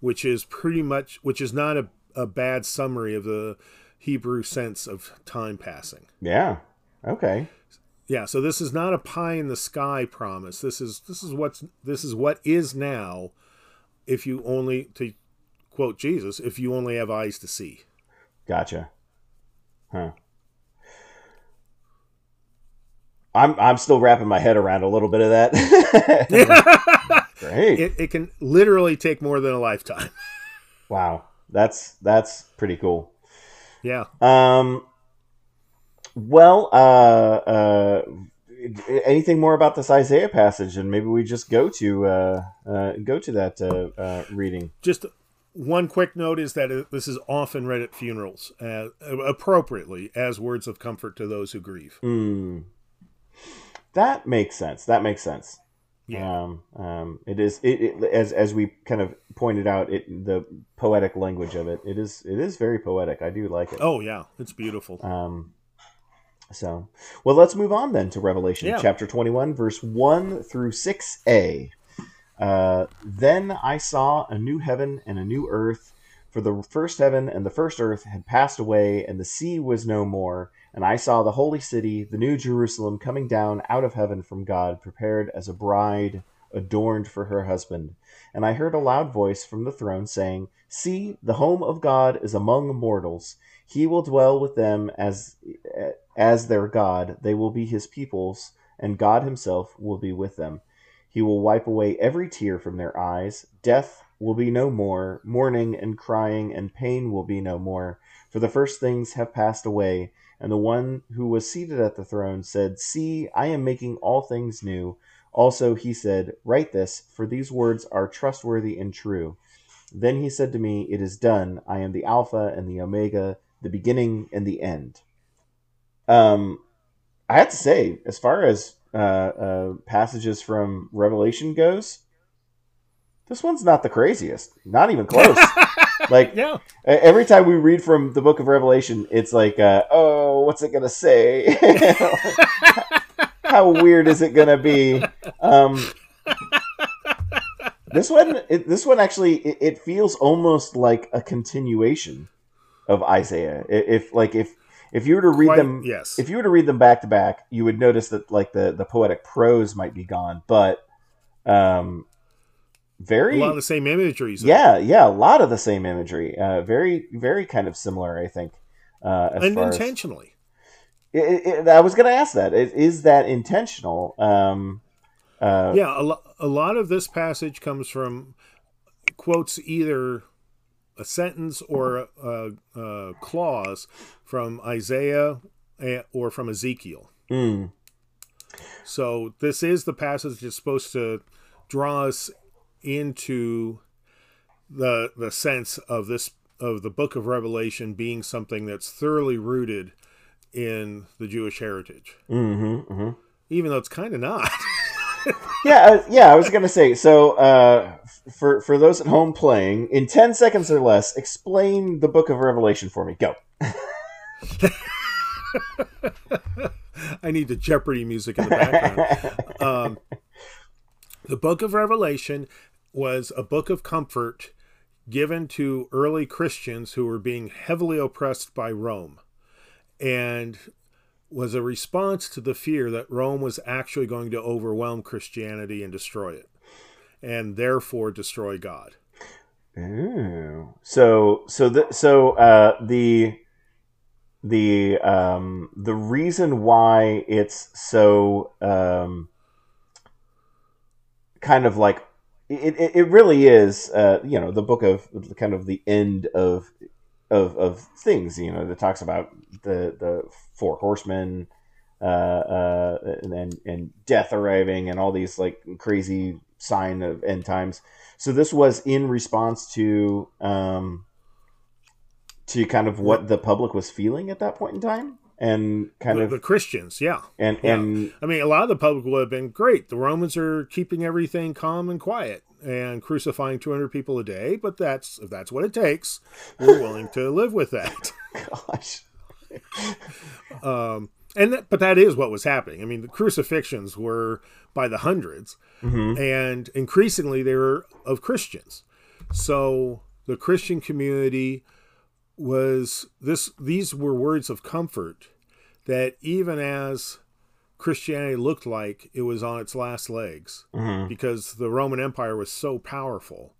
[0.00, 3.56] which is pretty much, which is not a, a bad summary of the
[3.98, 6.06] Hebrew sense of time passing.
[6.20, 6.58] Yeah.
[7.04, 7.48] Okay.
[8.06, 8.24] Yeah.
[8.24, 10.60] So this is not a pie in the sky promise.
[10.60, 13.32] This is this is what's this is what is now.
[14.06, 15.12] If you only to
[15.70, 17.82] quote Jesus, if you only have eyes to see.
[18.46, 18.90] Gotcha.
[19.92, 20.12] Huh.
[23.34, 27.26] I'm I'm still wrapping my head around a little bit of that.
[27.38, 27.78] Great.
[27.78, 30.10] It, it can literally take more than a lifetime.
[30.88, 31.24] wow.
[31.50, 33.12] That's that's pretty cool.
[33.82, 34.04] Yeah.
[34.20, 34.86] Um
[36.14, 36.76] well, uh
[37.46, 38.02] uh
[39.04, 43.18] anything more about this Isaiah passage and maybe we just go to uh, uh go
[43.18, 44.72] to that uh, uh reading.
[44.82, 45.06] Just
[45.52, 50.66] one quick note is that this is often read at funerals uh, appropriately as words
[50.66, 51.98] of comfort to those who grieve.
[52.00, 52.60] Hmm.
[53.94, 54.84] That makes sense.
[54.84, 55.58] That makes sense.
[56.06, 56.42] Yeah.
[56.42, 60.44] Um, um, it is it, it as as we kind of pointed out it the
[60.76, 61.80] poetic language of it.
[61.84, 63.20] It is it is very poetic.
[63.20, 63.80] I do like it.
[63.82, 64.98] Oh yeah, it's beautiful.
[65.04, 65.52] Um,
[66.50, 66.88] so,
[67.24, 68.78] well, let's move on then to Revelation Yeah.
[68.80, 71.70] chapter 21, verse 1 through 6a.
[72.38, 75.92] Uh, then I saw a new heaven and a new earth,
[76.30, 79.86] for the first heaven and the first earth had passed away, and the sea was
[79.86, 80.50] no more.
[80.78, 84.44] And I saw the holy city, the new Jerusalem, coming down out of heaven from
[84.44, 86.22] God, prepared as a bride
[86.54, 87.96] adorned for her husband.
[88.32, 92.20] And I heard a loud voice from the throne saying, See, the home of God
[92.22, 93.34] is among mortals.
[93.66, 95.34] He will dwell with them as
[96.16, 97.16] as their God.
[97.22, 100.60] They will be his peoples, and God himself will be with them.
[101.10, 103.48] He will wipe away every tear from their eyes.
[103.62, 105.22] Death will be no more.
[105.24, 107.98] Mourning and crying and pain will be no more.
[108.30, 110.12] For the first things have passed away.
[110.40, 114.22] And the one who was seated at the throne said, See, I am making all
[114.22, 114.96] things new.
[115.32, 119.36] Also he said, Write this, for these words are trustworthy and true.
[119.92, 121.60] Then he said to me, It is done.
[121.66, 125.00] I am the Alpha and the Omega, the beginning and the end.
[126.06, 126.60] Um,
[127.28, 132.00] I have to say, as far as uh, uh, passages from Revelation goes,
[133.28, 134.52] this one's not the craziest.
[134.64, 135.38] Not even close.
[136.10, 136.58] like Yeah.
[136.84, 140.72] every time we read from the Book of Revelation, it's like, uh, oh, what's it
[140.72, 141.58] gonna say?
[143.44, 145.02] How weird is it gonna be?
[145.40, 145.82] Um,
[147.92, 152.28] this one, it, this one actually, it, it feels almost like a continuation
[152.86, 153.64] of Isaiah.
[153.68, 154.54] If like if
[154.92, 156.18] if you were to read Quite- them, yes.
[156.18, 158.72] if you were to read them back to back, you would notice that like the
[158.72, 160.86] the poetic prose might be gone, but
[161.46, 162.04] um,
[163.00, 164.42] a lot of the same imageries.
[164.42, 166.36] yeah, yeah, a lot of the same imagery.
[166.36, 168.52] Uh, very, very kind of similar, I think.
[169.02, 170.34] Uh, far as intentionally.
[171.12, 172.52] it, it, I was going to ask that.
[172.52, 174.14] Is, is that intentional?
[174.18, 174.80] Um,
[175.40, 178.34] uh, yeah, a, lo- a lot of this passage comes from
[179.16, 180.24] quotes either
[180.96, 183.86] a sentence or a, a, a clause
[184.24, 185.40] from Isaiah
[185.80, 187.12] eh, or from Ezekiel.
[187.30, 187.70] mm,
[188.84, 191.20] So this is the passage that's supposed to
[191.68, 192.30] draw us
[192.82, 193.80] into
[194.70, 199.92] the the sense of this of the book of Revelation being something that's thoroughly rooted
[200.52, 203.10] in the Jewish heritage, hmm hmm
[203.50, 204.50] even though it's kind of not.
[205.64, 206.32] Yeah, uh, yeah.
[206.32, 206.94] I was to say.
[206.94, 207.96] So, uh,
[208.38, 212.38] for for those at home playing, in ten seconds or less, explain the Book of
[212.38, 213.16] Revelation for me.
[213.18, 213.34] Go.
[217.22, 219.60] I need the Jeopardy music in the background.
[219.60, 219.98] um,
[221.24, 222.48] the book of Revelation
[222.98, 224.50] was a book of comfort
[225.08, 229.20] given to early Christians who were being heavily oppressed by Rome
[230.00, 230.58] and
[231.30, 235.92] was a response to the fear that Rome was actually going to overwhelm Christianity and
[235.92, 236.48] destroy it,
[237.22, 238.96] and therefore destroy God.
[239.78, 240.74] Ooh.
[240.82, 243.38] So so the so uh, the
[244.42, 249.28] the um, the reason why it's so um,
[251.40, 252.07] kind of like
[252.48, 256.26] it, it, it really is uh, you know the book of kind of the end
[256.34, 256.70] of
[257.30, 259.30] of of things you know that talks about
[259.62, 260.22] the the
[260.54, 261.46] four horsemen
[262.00, 267.82] uh, uh, and, and death arriving and all these like crazy sign of end times.
[268.16, 271.06] So this was in response to um,
[272.46, 276.18] to kind of what the public was feeling at that point in time, and kind
[276.18, 277.20] the, of the Christians, yeah.
[277.38, 277.74] and yeah.
[277.74, 279.88] and I mean, a lot of the public would have been great.
[279.88, 284.76] The Romans are keeping everything calm and quiet and crucifying 200 people a day, but
[284.76, 286.20] that's if that's what it takes,
[286.58, 288.12] we're willing to live with that.
[288.68, 289.04] gosh,
[290.62, 292.82] Um, and that, but that is what was happening.
[292.82, 294.40] I mean, the crucifixions were
[294.74, 296.18] by the 100s Mhm.
[296.18, 298.82] and increasingly they were of Christians.
[299.32, 301.64] So the Christian community
[302.38, 303.50] was this.
[303.58, 305.28] These were words of comfort
[305.86, 307.18] that even as
[307.78, 311.08] Christianity looked like it was on its last legs, Mhm.
[311.08, 313.54] because the Roman Empire was so powerful.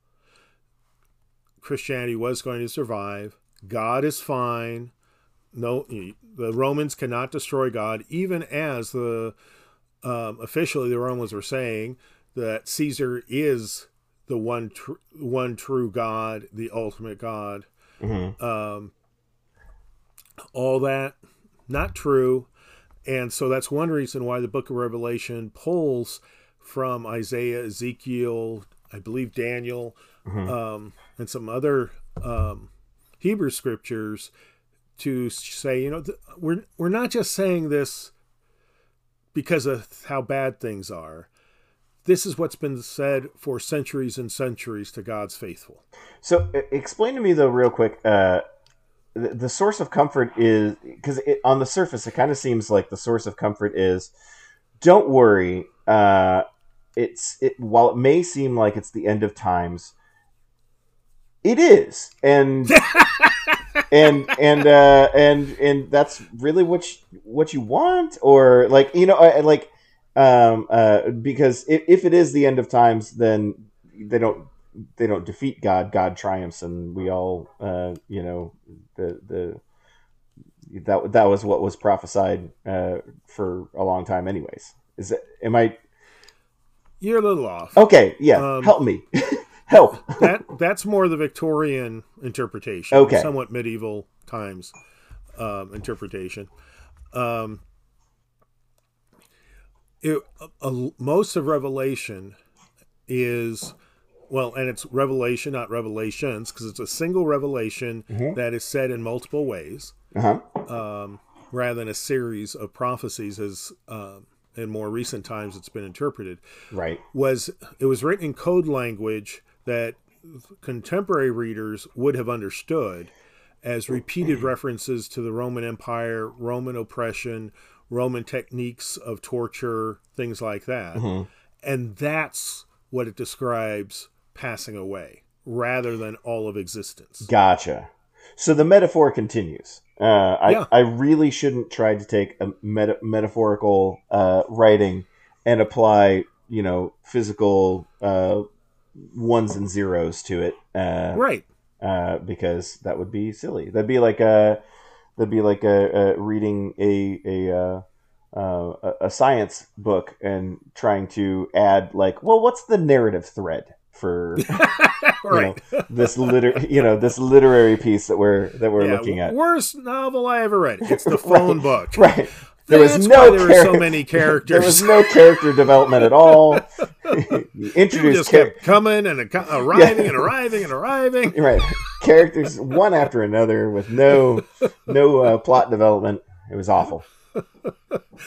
[1.60, 3.36] Christianity was going to survive.
[3.66, 4.92] God is fine.
[5.52, 9.34] No, the Romans cannot destroy God, even as the
[10.04, 11.96] um, officially the Romans were saying
[12.36, 13.88] that Caesar is
[14.28, 17.66] the one tr- one true God, the ultimate God.
[18.00, 18.40] Mhm.
[18.42, 18.92] Um,
[20.52, 21.14] all that
[21.68, 22.46] not true,
[23.06, 26.20] and so that's one reason why the Book of Revelation pulls
[26.60, 29.96] from Isaiah, Ezekiel, I believe Daniel,
[30.26, 30.48] Mhm.
[30.48, 31.90] um, and some other
[32.22, 32.68] um,
[33.18, 34.30] Hebrew scriptures
[34.98, 38.10] to say, you know, th- we're we're not just saying this
[39.34, 41.28] because of how bad things are.
[42.08, 45.84] This is what's been said for centuries and centuries to God's faithful.
[46.22, 48.00] So, explain to me though, real quick.
[48.02, 48.40] Uh,
[49.12, 52.88] the, the source of comfort is because on the surface, it kind of seems like
[52.88, 54.10] the source of comfort is,
[54.80, 55.66] don't worry.
[55.86, 56.44] Uh,
[56.96, 59.92] it's it while it may seem like it's the end of times,
[61.44, 62.70] it is, and
[63.92, 69.04] and and uh, and and that's really what you, what you want, or like you
[69.04, 69.70] know, like
[70.18, 73.54] um, uh, because if, if it is the end of times, then
[73.98, 74.48] they don't
[74.96, 75.92] they don't defeat God.
[75.92, 78.52] God triumphs, and we all uh, you know
[78.96, 79.60] the the
[80.84, 84.74] that that was what was prophesied uh, for a long time, anyways.
[84.96, 85.20] Is it?
[85.42, 85.76] Am I
[87.00, 87.76] You're a little off.
[87.76, 88.16] okay?
[88.20, 89.02] Yeah, Um, help me,
[89.66, 90.04] help.
[90.20, 93.22] that that's more the Victorian interpretation, Okay.
[93.22, 94.72] somewhat medieval times
[95.38, 96.48] um, interpretation.
[97.12, 97.60] Um,
[100.02, 100.18] it,
[100.60, 102.34] a, most of Revelation
[103.06, 103.74] is
[104.30, 109.02] well, and it's revelation, not revelations, because it's a single revelation that is said in
[109.02, 110.20] multiple ways, Uh
[110.56, 110.74] huh.
[110.74, 111.20] um,
[111.50, 116.38] rather than a series of prophecies, as um, in more recent times it's been interpreted
[116.72, 117.00] Right.
[117.14, 119.94] was it was written in code language that
[120.60, 123.10] contemporary readers would have understood
[123.62, 127.52] as repeated references to the Roman Empire, Roman oppression,
[127.90, 131.26] Roman techniques of torture, things like that.
[131.62, 137.22] And that's what it describes passing away rather than all of existence.
[137.22, 137.88] Gotcha.
[138.36, 139.80] So the metaphor continues.
[140.00, 140.04] Uh,
[140.40, 140.64] I, Yeah.
[140.70, 145.06] I really shouldn't try to take a meta- metaphorical uh, writing
[145.44, 148.42] and apply, you know, physical uh,
[149.16, 151.44] ones and zeros to it, uh, Right.
[151.80, 153.70] uh, because that would be silly.
[153.70, 154.62] That'd be like a
[155.18, 157.82] that'd be like a, a reading a a, uh,
[158.38, 164.36] uh, a science book and trying to add like, well, what's the narrative thread for
[165.24, 165.60] Right.
[165.90, 169.76] this liter you know this literary piece that we're that we're Yeah, looking at Worst
[169.76, 170.78] novel I ever read.
[170.82, 171.96] It's the phone book.
[171.96, 172.30] right
[172.66, 174.02] there was That's no why there were so many
[174.46, 176.60] there was no character development at all
[177.54, 179.18] you introduced just char- kept coming and
[179.50, 181.32] arriving and arriving and arriving.
[181.32, 181.60] right
[182.00, 184.42] characters one after another with no
[184.86, 187.04] no uh, plot development it was awful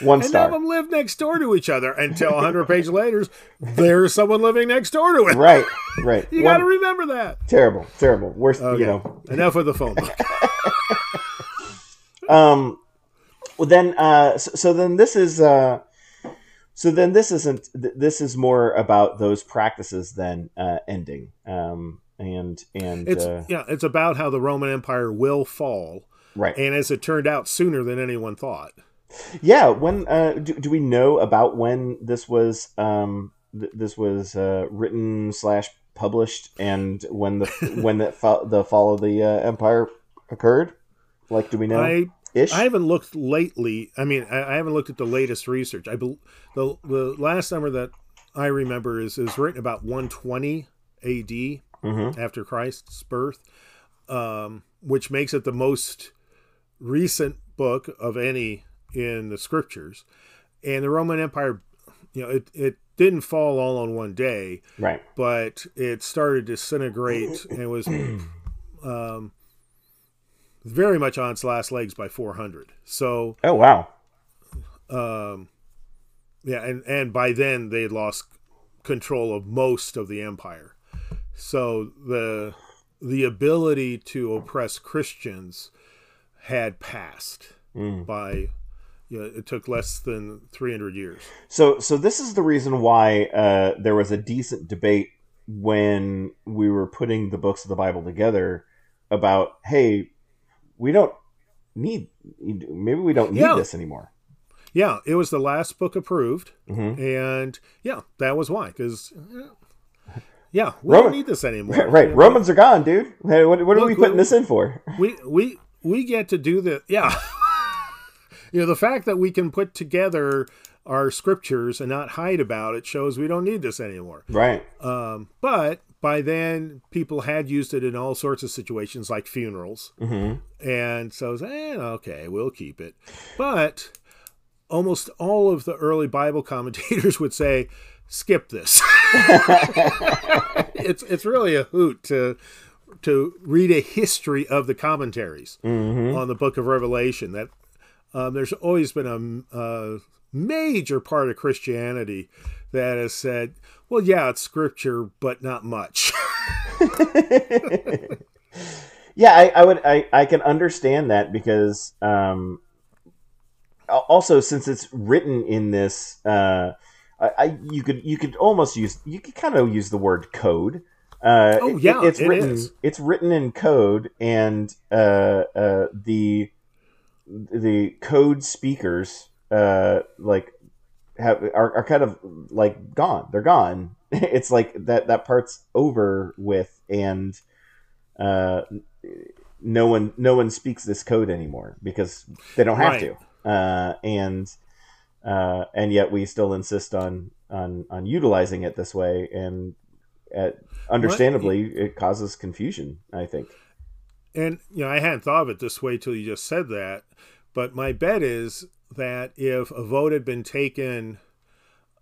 [0.02, 3.26] one And none of them lived next door to each other until 100 pages later,
[3.60, 5.36] there's someone living next door to it.
[5.36, 5.66] right
[6.04, 7.40] right You got to remember that.
[7.48, 8.80] terrible terrible worst Okay.
[8.80, 10.12] you know Enough of the phone book.
[12.30, 12.78] um
[13.58, 15.80] well then uh so, so then this is uh
[16.74, 22.00] so then this isn't th- this is more about those practices than uh ending um
[22.22, 26.06] and and It's uh, yeah, it's about how the Roman Empire will fall,
[26.36, 28.72] right and as it turned out, sooner than anyone thought.
[29.42, 34.38] yeah when uh do, do we know about when this was um th- this was
[34.38, 37.48] uh written slash published and when the
[37.82, 39.90] when the fa- the fall of the uh, empire
[40.30, 40.72] occurred
[41.30, 43.92] like do we know I ish I haven't looked lately.
[43.98, 45.90] I mean, I, I haven't looked at the latest research.
[45.90, 46.18] I bel
[46.56, 47.90] the the last number that
[48.34, 50.68] I remember is is written about 120
[51.04, 51.62] A.D.
[51.84, 52.18] Mhm.
[52.18, 53.42] after Christ's birth,
[54.08, 56.12] um, which makes it the most
[56.80, 60.04] recent book of any in the scriptures.
[60.64, 61.62] And the Roman Empire,
[62.14, 66.54] you know, it it didn't fall all on one day, right but it started to
[66.54, 67.88] disintegrate and was
[68.84, 69.32] um,
[70.64, 72.74] very much on its last legs by 400.
[72.84, 73.88] So, oh wow
[74.92, 75.48] um,
[76.44, 78.26] yeah, and, and by then they had lost
[78.84, 80.76] control of most of the empire.
[81.34, 82.54] So the
[83.02, 85.72] the ability to oppress Christians
[86.44, 88.06] had passed Mm.
[88.06, 88.50] by
[89.10, 91.22] you know, it took less than 300 years.
[91.50, 95.10] So, so this is the reason why uh, there was a decent debate
[95.48, 98.64] when we were putting the books of the Bible together
[99.10, 100.12] about, hey,
[100.78, 101.14] we don't
[101.76, 102.08] need,
[102.40, 103.56] maybe we don't need Yeah.
[103.56, 104.14] this anymore.
[104.72, 106.98] Yeah, it was the last book approved, Mhm.
[106.98, 108.68] and yeah, that was why.
[108.68, 109.12] Because
[110.52, 111.88] yeah, we Roman- don't need this anymore.
[111.90, 112.14] Right.
[112.16, 113.14] Romans are gone, dude.
[113.26, 114.82] Hey, what, what are we putting we- this in for?
[115.00, 117.16] We we we get to do the yeah.
[118.52, 120.48] you know, the fact that we can put together
[120.86, 124.24] our scriptures and not hide about it shows we don't need this anymore.
[124.28, 124.66] Right.
[124.84, 129.94] Um, but by then, people had used it in all sorts of situations, like funerals.
[130.00, 132.96] hmm And so, I was, eh, okay, we'll keep it.
[133.38, 133.92] But
[134.70, 137.68] almost all of the early Bible commentators would say,
[138.12, 138.82] skip this.
[140.76, 142.38] it's it's really a hoot to
[143.02, 147.32] to read a history of the commentaries hmm on the Book of Revelation.
[147.32, 147.50] That
[148.14, 150.00] um, there's always been a, a
[150.34, 152.30] major part of Christianity
[152.72, 153.54] that has said,
[153.90, 156.12] "Well, yeah, it's scripture, but not much."
[159.16, 162.60] yeah, I, I, would, I, I can understand that because, um,
[163.88, 166.74] also since it's written in this, uh,
[167.22, 170.34] I, I you could, you could almost use, you could kind of use the word
[170.34, 170.82] code.
[171.22, 172.52] Uh, oh yeah, it, it's it written.
[172.52, 172.72] is.
[172.82, 176.50] It's written in code, and uh, uh, the
[177.28, 180.52] the code speakers uh, like
[181.20, 182.18] have are, are kind of
[182.50, 183.30] like gone.
[183.32, 183.96] They're gone.
[184.12, 187.40] it's like that that part's over with, and
[188.20, 188.64] uh,
[189.62, 193.16] no one no one speaks this code anymore because they don't have Right.
[193.44, 193.50] to.
[193.50, 194.52] Uh, and
[195.24, 199.76] uh, and yet we still insist on on on utilizing it this way, and
[200.36, 200.52] uh,
[200.90, 203.00] understandably, it causes confusion.
[203.14, 203.48] I think.
[204.34, 207.04] And you know, I hadn't thought of it this way till you just said that.
[207.54, 208.66] But my bet is
[208.96, 211.18] that if a vote had been taken,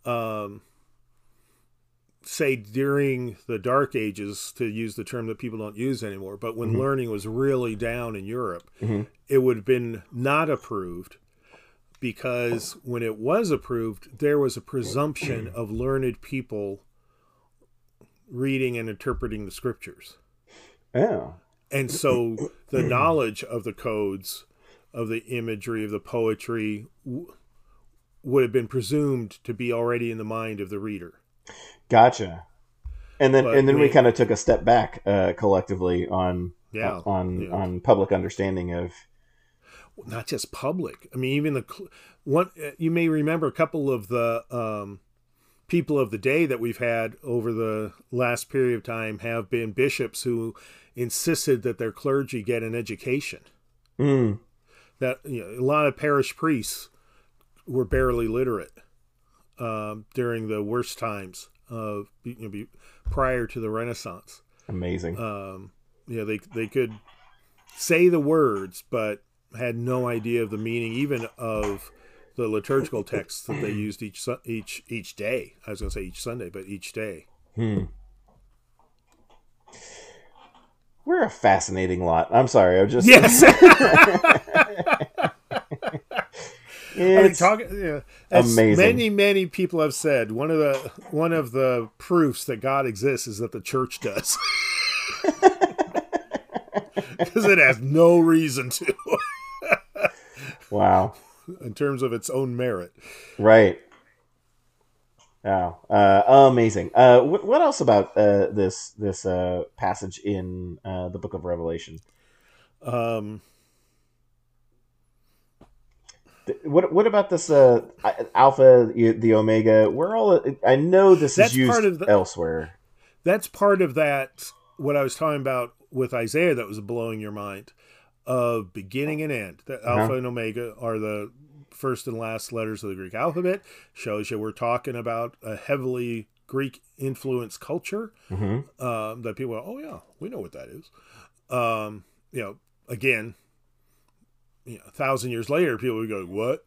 [0.05, 0.61] um,
[2.21, 6.55] say during the Dark Ages, to use the term that people don't use anymore, but
[6.55, 6.77] when Mhm.
[6.77, 9.07] learning was really down in Europe, Mhm.
[9.27, 11.17] it would have been not approved
[11.99, 16.81] because when it was approved, there was a presumption of learned people
[18.31, 20.17] reading and interpreting the scriptures.
[20.93, 21.35] Oh,
[21.71, 22.35] And so
[22.69, 24.45] the knowledge of the codes,
[24.93, 27.33] of the imagery, of the poetry w-
[28.23, 31.19] would have been presumed to be already in the mind of the reader.
[31.89, 32.45] gotcha.
[33.19, 36.07] And then But and then we, we- kind of took a step back uh, collectively
[36.07, 37.01] on Yeah.
[37.05, 37.49] on yeah.
[37.51, 38.91] on public understanding of
[40.07, 41.09] Not just public.
[41.13, 41.65] I mean, even the
[42.23, 44.99] one uh, you may remember a couple of the um,
[45.67, 49.71] people of the day that we've had over the last period of time have been
[49.71, 50.55] bishops who
[50.95, 53.39] insisted that their clergy get an education.
[53.97, 54.39] Mm,
[54.99, 56.89] that you know, a lot of parish priests
[57.65, 58.71] were barely literate
[59.59, 62.65] um, during the worst times of you know,
[63.09, 64.41] prior to the Renaissance.
[64.67, 65.17] amazing.
[65.17, 65.71] Um,
[66.07, 66.93] you know, they they could
[67.77, 69.23] say the words, but
[69.57, 71.91] had no idea of the meaning, even of
[72.35, 75.55] the liturgical texts that they used each each each day.
[75.65, 77.27] I was going to say each Sunday, but each day.
[77.55, 77.85] Hmm.
[81.05, 82.27] We're a fascinating lot.
[82.31, 82.79] I'm sorry.
[82.79, 83.43] I'm just Yes,
[86.99, 88.85] I mean, talk, yeah, as amazing.
[88.85, 93.25] Many, many people have said one of the one of the proofs that God exists
[93.25, 94.37] is that the church does,
[97.17, 98.93] because it has no reason to,
[100.69, 101.13] wow.
[101.61, 102.91] in terms of its own merit.
[103.37, 103.79] Right.
[105.43, 105.79] Wow.
[105.89, 106.91] Uh, amazing.
[106.93, 111.45] Uh, what, what else about uh, this this uh, passage in uh, the Book of
[111.45, 111.99] Revelation?
[112.81, 113.41] Um,
[116.45, 117.81] Th- What what about this uh,
[118.35, 119.89] Alpha, the the Omega?
[119.89, 120.43] We're all.
[120.65, 122.75] I know this is used the- elsewhere.
[123.23, 124.45] that's part of that.
[124.77, 127.73] What I was talking about with Isaiah that was blowing your mind
[128.29, 129.63] of beginning and end.
[129.65, 130.01] That Uh-huh.
[130.01, 131.31] Alpha and Omega are the
[131.71, 133.61] first and last letters of the Greek alphabet.
[133.93, 138.13] Shows you we're talking about a heavily Greek influenced culture.
[138.27, 140.91] hmm um, that people are, oh yeah, we know what that is.
[141.49, 142.57] Um, you know,
[142.87, 143.33] again,
[144.65, 146.63] you know, a thousand years later, people would go, what?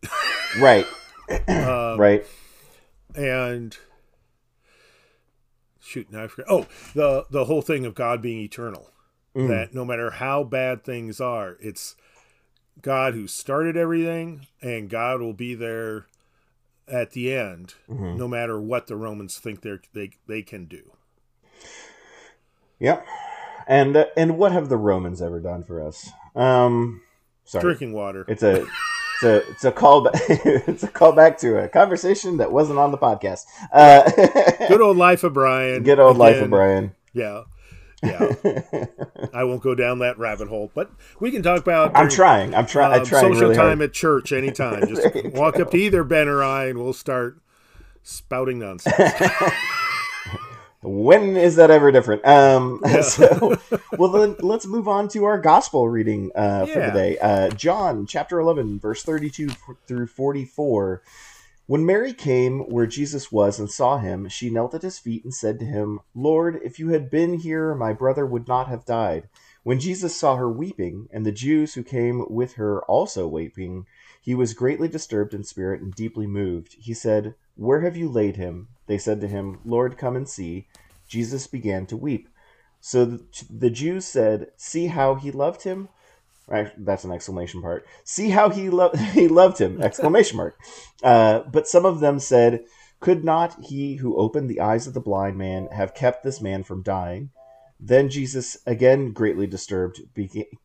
[0.58, 0.86] Right.
[1.48, 2.24] um, Right.
[3.14, 3.76] And
[5.80, 6.46] shoot, now I forget.
[6.50, 8.88] Oh, the the whole thing of God being eternal.
[9.34, 9.48] Mm.
[9.48, 11.96] That no matter how bad things are, it's
[12.82, 16.06] God who started everything, and God will be there
[16.88, 18.16] at the end, Mhm.
[18.18, 20.82] no matter what the Romans think they they they can do.
[22.78, 23.06] Yep.
[23.66, 26.10] And uh, and what have the Romans ever done for us?
[26.34, 27.00] Um,
[27.44, 27.62] sorry.
[27.62, 28.24] Drinking water.
[28.28, 30.12] It's a it's a it's a callback.
[30.68, 33.44] it's a callback to a conversation that wasn't on the podcast.
[33.72, 34.10] Uh,
[34.68, 35.82] Good old life of Brian.
[35.84, 36.94] good old life of Brian.
[37.12, 37.42] Yeah.
[38.02, 38.34] Yeah.
[39.34, 40.90] I won't go down that rabbit hole, but
[41.20, 42.54] we can talk about I'm trying.
[42.54, 42.92] I'm trying.
[42.92, 43.90] I'm um, trying social really time hard.
[43.90, 44.88] at church anytime.
[44.88, 47.38] Just walk up to either Ben or I and we'll start
[48.02, 49.12] spouting nonsense.
[50.84, 52.26] When is that ever different?
[52.26, 53.02] Um, Yeah.
[53.02, 53.56] so,
[53.98, 57.18] well, then let's move on to our gospel reading uh, for the day.
[57.18, 59.50] Uh, John chapter 11, verse 32
[59.86, 61.02] through 44.
[61.72, 65.32] When Mary came where Jesus was and saw him, she knelt at his feet and
[65.32, 69.30] said to him, Lord, if you had been here, my brother would not have died.
[69.62, 73.86] When Jesus saw her weeping, and the Jews who came with her also weeping,
[74.20, 76.76] he was greatly disturbed in spirit and deeply moved.
[76.78, 78.68] He said, Where have you laid him?
[78.86, 80.66] They said to him, Lord, come and see.
[81.08, 82.28] Jesus began to weep.
[82.82, 83.18] So
[83.48, 85.88] the, Jews said, See how he loved him?
[86.76, 87.86] That's an exclamation part.
[88.04, 89.80] See how he loved he loved him!
[89.80, 90.58] Exclamation mark.
[91.02, 92.64] Uh, but some of them said,
[93.00, 96.62] Could not he who opened the eyes of the blind man have kept this man
[96.62, 97.30] from dying?
[97.80, 100.02] Then Jesus, again greatly disturbed,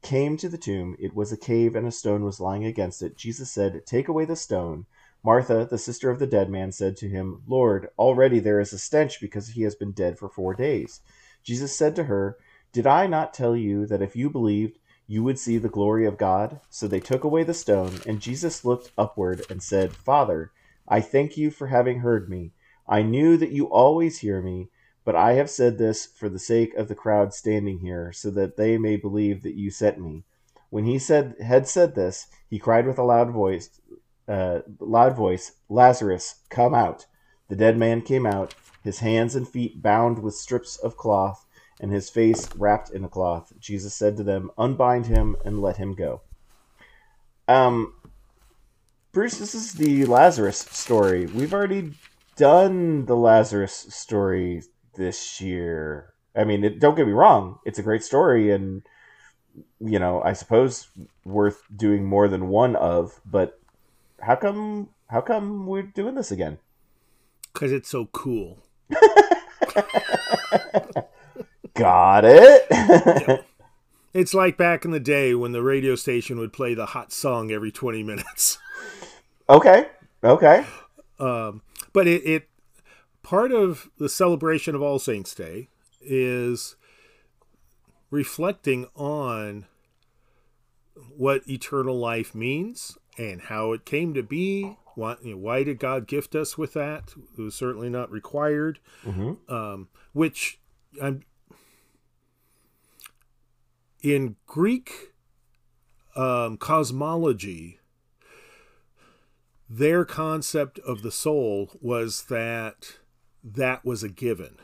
[0.04, 0.96] came to the tomb.
[1.00, 3.18] It was a cave, and a stone was lying against it.
[3.18, 4.86] Jesus said, Take away the stone.
[5.24, 8.78] Martha, the sister of the dead man, said to him, Lord, already there is a
[8.78, 11.02] stench because he has been dead for four days.
[11.44, 12.38] Jesus said to her,
[12.72, 14.78] Did I not tell you that if you believed,
[15.08, 16.60] you would see the glory of God?
[16.70, 20.52] So they took away the stone, and Jesus looked upward and said, Father,
[20.88, 22.52] I thank you for having heard me.
[22.88, 24.70] I knew that you always hear me
[25.08, 28.58] but I have said this for the sake of the crowd standing here, so that
[28.58, 30.26] they may believe that you sent me.
[30.70, 33.80] When he said had said this, he cried with a loud voice,
[34.28, 37.06] uh, loud voice, Lazarus, come out.
[37.48, 38.54] The dead man came out,
[38.84, 41.46] his hands and feet bound with strips of cloth,
[41.80, 43.54] and his face wrapped in a cloth.
[43.60, 46.22] Jesus said to them, Unbind him and let him go.
[47.48, 47.94] Um,
[49.12, 51.26] Bruce, this is the Lazarus story.
[51.26, 51.94] We've already
[52.36, 54.64] done the Lazarus story
[54.96, 56.14] this year.
[56.36, 58.84] I mean, it, don't get me wrong; it's a great story, and
[59.80, 60.88] you know, I suppose
[61.26, 63.20] worth doing more than one of.
[63.26, 63.60] But
[64.22, 64.90] how come?
[65.10, 66.60] How come we're doing this again?
[67.54, 68.60] Because it's so cool.
[71.78, 73.46] Got it.
[74.18, 77.52] It's like back in the day when the radio station would play the hot song
[77.52, 78.58] every 20 minutes.
[79.50, 79.88] Okay.
[80.26, 80.66] Okay.
[81.22, 81.62] Um,
[81.94, 82.50] but it, it
[83.24, 85.70] part of the celebration of All Saints' Day
[86.02, 86.76] is
[88.12, 89.68] reflecting on
[91.16, 94.76] what eternal life means and how it came to be.
[94.96, 97.14] Why, you know, why did God gift us with that?
[97.38, 98.80] It was certainly not required.
[99.06, 99.50] Mm-hmm.
[99.50, 100.60] Um, which
[101.02, 101.24] I'm
[104.02, 105.14] in Greek
[106.16, 107.80] um, cosmology.
[109.70, 112.98] Their concept of the soul was that
[113.44, 114.58] that was a given.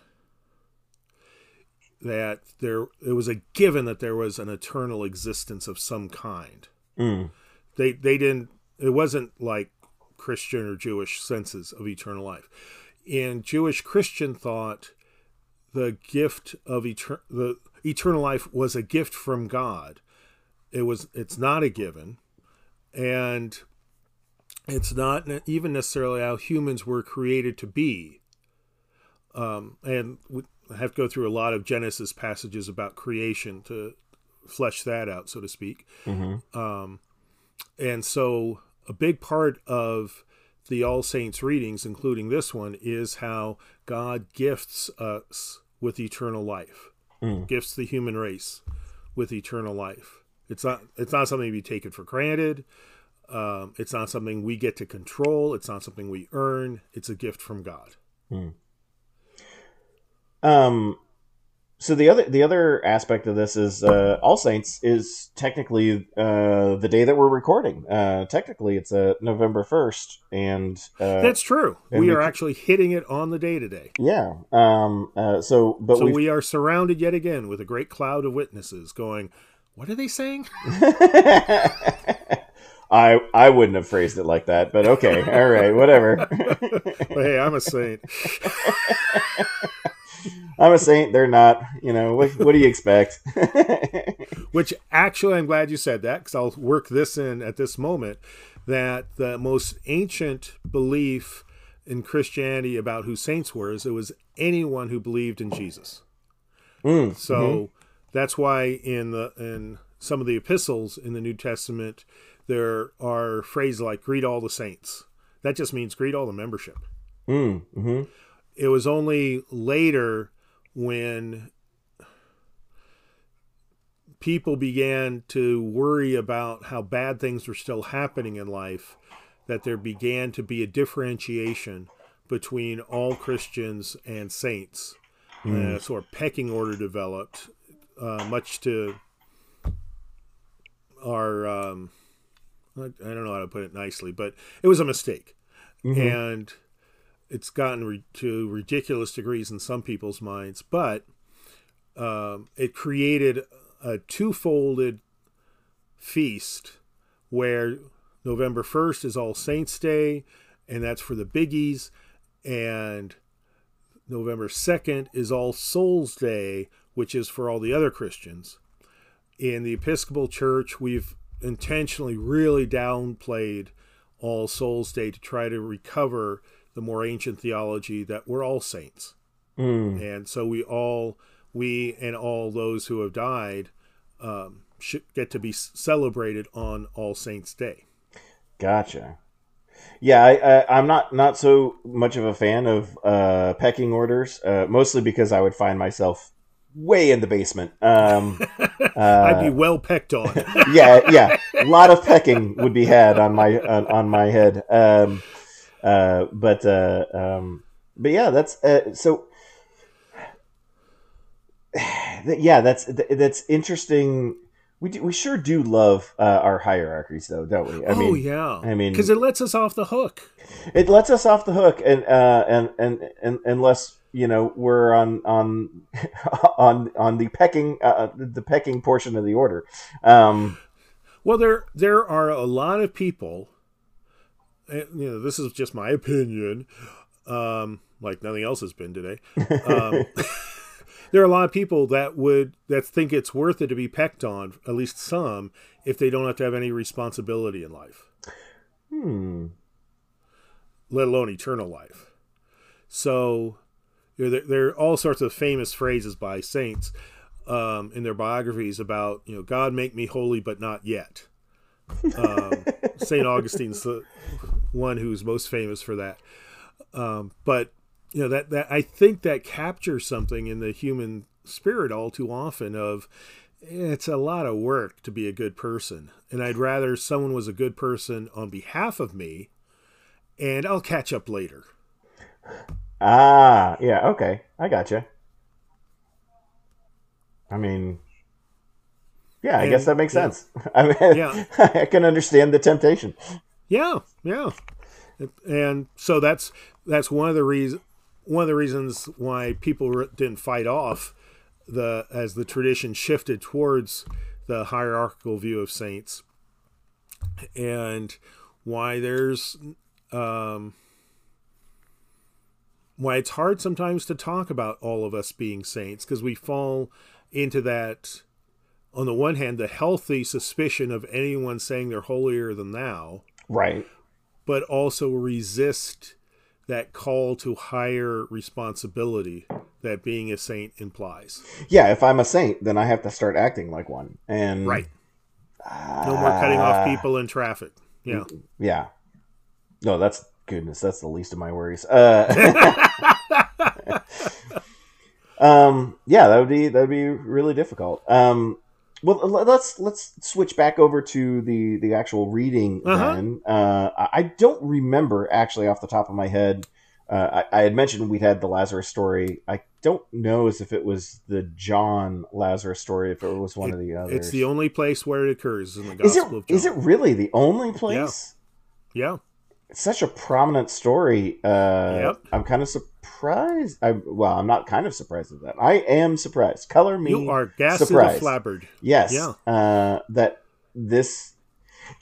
[2.02, 6.68] That there, it was a given that there was an eternal existence of some kind.
[6.98, 7.32] Mm.
[7.76, 8.50] They they didn't.
[8.78, 9.72] It wasn't like
[10.18, 12.50] Christian or Jewish senses of eternal life.
[13.06, 14.92] In Jewish Christian thought,
[15.74, 20.02] the gift of eternal the eternal life was a gift from God.
[20.72, 21.08] It was.
[21.14, 22.18] It's not a given,
[22.94, 23.58] and
[24.68, 28.22] it's not even necessarily how humans were created to be.
[29.36, 30.44] Um, and we
[30.78, 33.94] have to go through a lot of Genesis passages about creation to
[34.48, 35.86] flesh that out, so to speak.
[36.06, 36.58] Mm-hmm.
[36.58, 37.00] Um,
[37.78, 40.24] and so, a big part of
[40.70, 46.92] the All Saints readings, including this one, is how God gifts us with eternal life,
[47.24, 47.48] mm.
[47.48, 48.62] gifts the human race
[49.16, 50.24] with eternal life.
[50.50, 52.66] It's not it's not something to be taken for granted.
[53.30, 55.54] Um, it's not something we get to control.
[55.54, 56.82] It's not something we earn.
[56.94, 57.96] It's a gift from God.
[58.32, 58.54] Mm.
[60.44, 61.00] Um,
[61.84, 66.76] so the other the other aspect of this is uh, All Saints is technically uh,
[66.76, 67.86] the day that we're recording.
[67.90, 71.78] Uh, technically, it's uh, November first, and uh, that's true.
[71.92, 73.92] We, we are actually hitting it on the day today.
[74.00, 74.36] Yeah.
[74.54, 75.12] Um.
[75.18, 78.94] Uh, so, but so we are surrounded yet again with a great cloud of witnesses
[78.94, 79.30] going.
[79.76, 80.48] What are they saying?
[82.90, 86.28] I I wouldn't have phrased it like that, but okay, all right, whatever.
[87.10, 88.00] hey, I'm a saint.
[90.60, 91.14] I'm a saint.
[91.14, 91.64] They're not.
[91.82, 92.32] You know what?
[92.40, 93.20] What do you expect?
[94.52, 98.20] Which actually, I'm glad you said that because I'll work this in at this moment.
[98.66, 101.44] That the most ancient belief
[101.86, 106.02] in Christianity about who saints were is it was anyone who believed in Jesus.
[106.84, 107.66] Mm, so mm-hmm.
[108.12, 112.06] that's why in the in some of the epistles in the New Testament
[112.48, 115.06] there are phrases like "greet all the saints."
[115.42, 116.78] That just means greet all the membership.
[117.28, 118.04] Mm, mm-hmm.
[118.56, 120.32] It was only later
[120.76, 121.50] when
[124.20, 128.98] people began to worry about how bad things were still happening in life
[129.48, 131.90] that there began to be a differentiation
[132.28, 134.96] between all Christians and saints.
[135.44, 135.76] Mm.
[135.76, 137.50] Uh, sort of pecking order developed,
[138.02, 138.96] uh, much to
[141.06, 141.90] our, um,
[142.78, 145.36] I don't know how to put it nicely, but it was a mistake.
[145.84, 146.00] Mm-hmm.
[146.00, 146.54] And
[147.34, 151.04] it's gotten re- to ridiculous degrees in some people's minds, but
[151.98, 153.40] um, it created
[153.84, 155.00] a two-folded
[155.98, 156.74] feast
[157.30, 157.78] where
[158.24, 160.24] November 1st is All Saints Day,
[160.70, 161.90] and that's for the biggies,
[162.46, 163.16] and
[164.08, 168.60] November 2nd is All Souls Day, which is for all the other Christians.
[169.40, 173.70] In the Episcopal Church, we've intentionally really downplayed
[174.20, 176.44] All Souls Day to try to recover
[176.76, 179.14] the more ancient theology that we're all saints.
[179.58, 180.02] Mm.
[180.02, 181.18] And so we all,
[181.54, 183.70] we and all those who have died,
[184.20, 187.86] um, should get to be celebrated on All Saints Day.
[188.58, 189.18] Gotcha.
[190.00, 194.42] Yeah, I, I, am not not so much of a fan of uh, pecking orders,
[194.44, 196.32] uh, mostly because I would find myself
[196.76, 197.72] way in the basement.
[197.82, 198.68] Um, uh,
[198.98, 200.34] I'd be well pecked on.
[200.74, 204.64] yeah, yeah, a lot of pecking would be had on my on, on my head.
[204.70, 205.24] Um,
[205.84, 207.64] uh, but uh, um,
[207.98, 209.26] but yeah, that's uh, so.
[212.26, 214.38] Yeah, that's that's interesting
[214.84, 217.86] we do, we sure do love uh, our hierarchies, though, don't we?
[217.86, 218.60] I oh mean, yeah.
[218.60, 220.30] I mean, because it lets us off the hook.
[220.74, 224.94] It lets us off the hook, and uh, and, and and unless you know we're
[224.94, 225.84] on on
[226.58, 229.64] on on the pecking uh, the pecking portion of the order.
[230.04, 230.58] Um,
[231.24, 233.48] well, there there are a lot of people.
[234.72, 236.68] You know, this is just my opinion.
[237.26, 239.20] Um, like nothing else has been today.
[239.66, 240.06] Um,
[241.12, 243.88] there are a lot of people that would that think it's worth it to be
[243.88, 245.52] pecked on, at least some,
[245.86, 248.04] if they don't have to have any responsibility in life.
[248.90, 249.48] Hmm.
[250.90, 252.12] Let alone eternal life.
[252.88, 253.58] So,
[254.18, 256.92] you know, there, there are all sorts of famous phrases by saints
[257.48, 261.28] um, in their biographies about, you know, God make me holy, but not yet.
[262.16, 262.66] Um,
[262.98, 264.04] Saint Augustine's the
[264.74, 266.18] one who's most famous for that.
[266.94, 267.72] Um, but
[268.12, 272.32] you know that that I think that captures something in the human spirit all too
[272.32, 273.08] often of
[273.62, 277.48] it's a lot of work to be a good person and I'd rather someone was
[277.48, 279.50] a good person on behalf of me
[280.40, 281.64] and I'll catch up later.
[283.02, 284.42] Ah, yeah, okay.
[284.60, 285.06] I got gotcha.
[287.52, 288.00] I mean,
[289.44, 290.30] yeah, I and, guess that makes yeah.
[290.30, 290.48] sense.
[290.76, 291.46] I mean, yeah.
[291.58, 293.14] I can understand the temptation.
[293.74, 294.52] Yeah, yeah.
[295.48, 296.52] And so that's
[296.86, 297.82] that's one of the reasons
[298.24, 301.16] one of the reasons why people didn't fight off
[301.68, 304.06] the as the tradition shifted towards
[304.46, 306.22] the hierarchical view of saints
[307.56, 308.18] and
[308.64, 309.58] why there's
[310.12, 310.76] um,
[312.96, 316.92] why it's hard sometimes to talk about all of us being saints because we fall
[317.32, 318.22] into that
[318.94, 323.86] on the one hand the healthy suspicion of anyone saying they're holier than thou right
[324.46, 326.16] but also resist
[326.68, 329.46] that call to higher responsibility
[329.82, 331.44] that being a saint implies.
[331.70, 334.18] Yeah, if I'm a saint, then I have to start acting like one.
[334.28, 334.88] And right.
[335.66, 337.72] Uh, no more cutting off people in traffic.
[338.04, 338.24] Yeah.
[338.60, 338.88] Yeah.
[339.82, 340.80] No, that's goodness.
[340.80, 341.86] That's the least of my worries.
[341.86, 342.90] Uh,
[345.40, 348.04] um, yeah, that would be that would be really difficult.
[348.08, 348.58] Um,
[349.04, 353.16] well, let's let's switch back over to the the actual reading uh-huh.
[353.16, 353.42] then.
[353.46, 356.68] Uh, I don't remember actually off the top of my head.
[357.10, 359.42] Uh, I, I, had mentioned we'd had the Lazarus story.
[359.46, 363.72] I don't know as if it was the John Lazarus story, if it was one
[363.72, 364.16] it, of the others.
[364.16, 366.56] It's the only place where it occurs in the Gospel is it, of John.
[366.56, 368.36] Is it really the only place?
[368.94, 369.12] Yeah.
[369.12, 369.18] yeah.
[369.74, 371.40] It's such a prominent story.
[371.44, 372.22] Uh, yep.
[372.32, 373.80] I'm kind of surprised.
[373.82, 375.56] I well, I'm not kind of surprised at that.
[375.60, 376.70] I am surprised.
[376.70, 377.10] Color me.
[377.10, 378.22] You are gassed surprised.
[378.22, 378.68] flabbered.
[378.82, 379.12] Yes.
[379.12, 379.34] Yeah.
[379.52, 380.44] Uh, that
[380.76, 381.34] this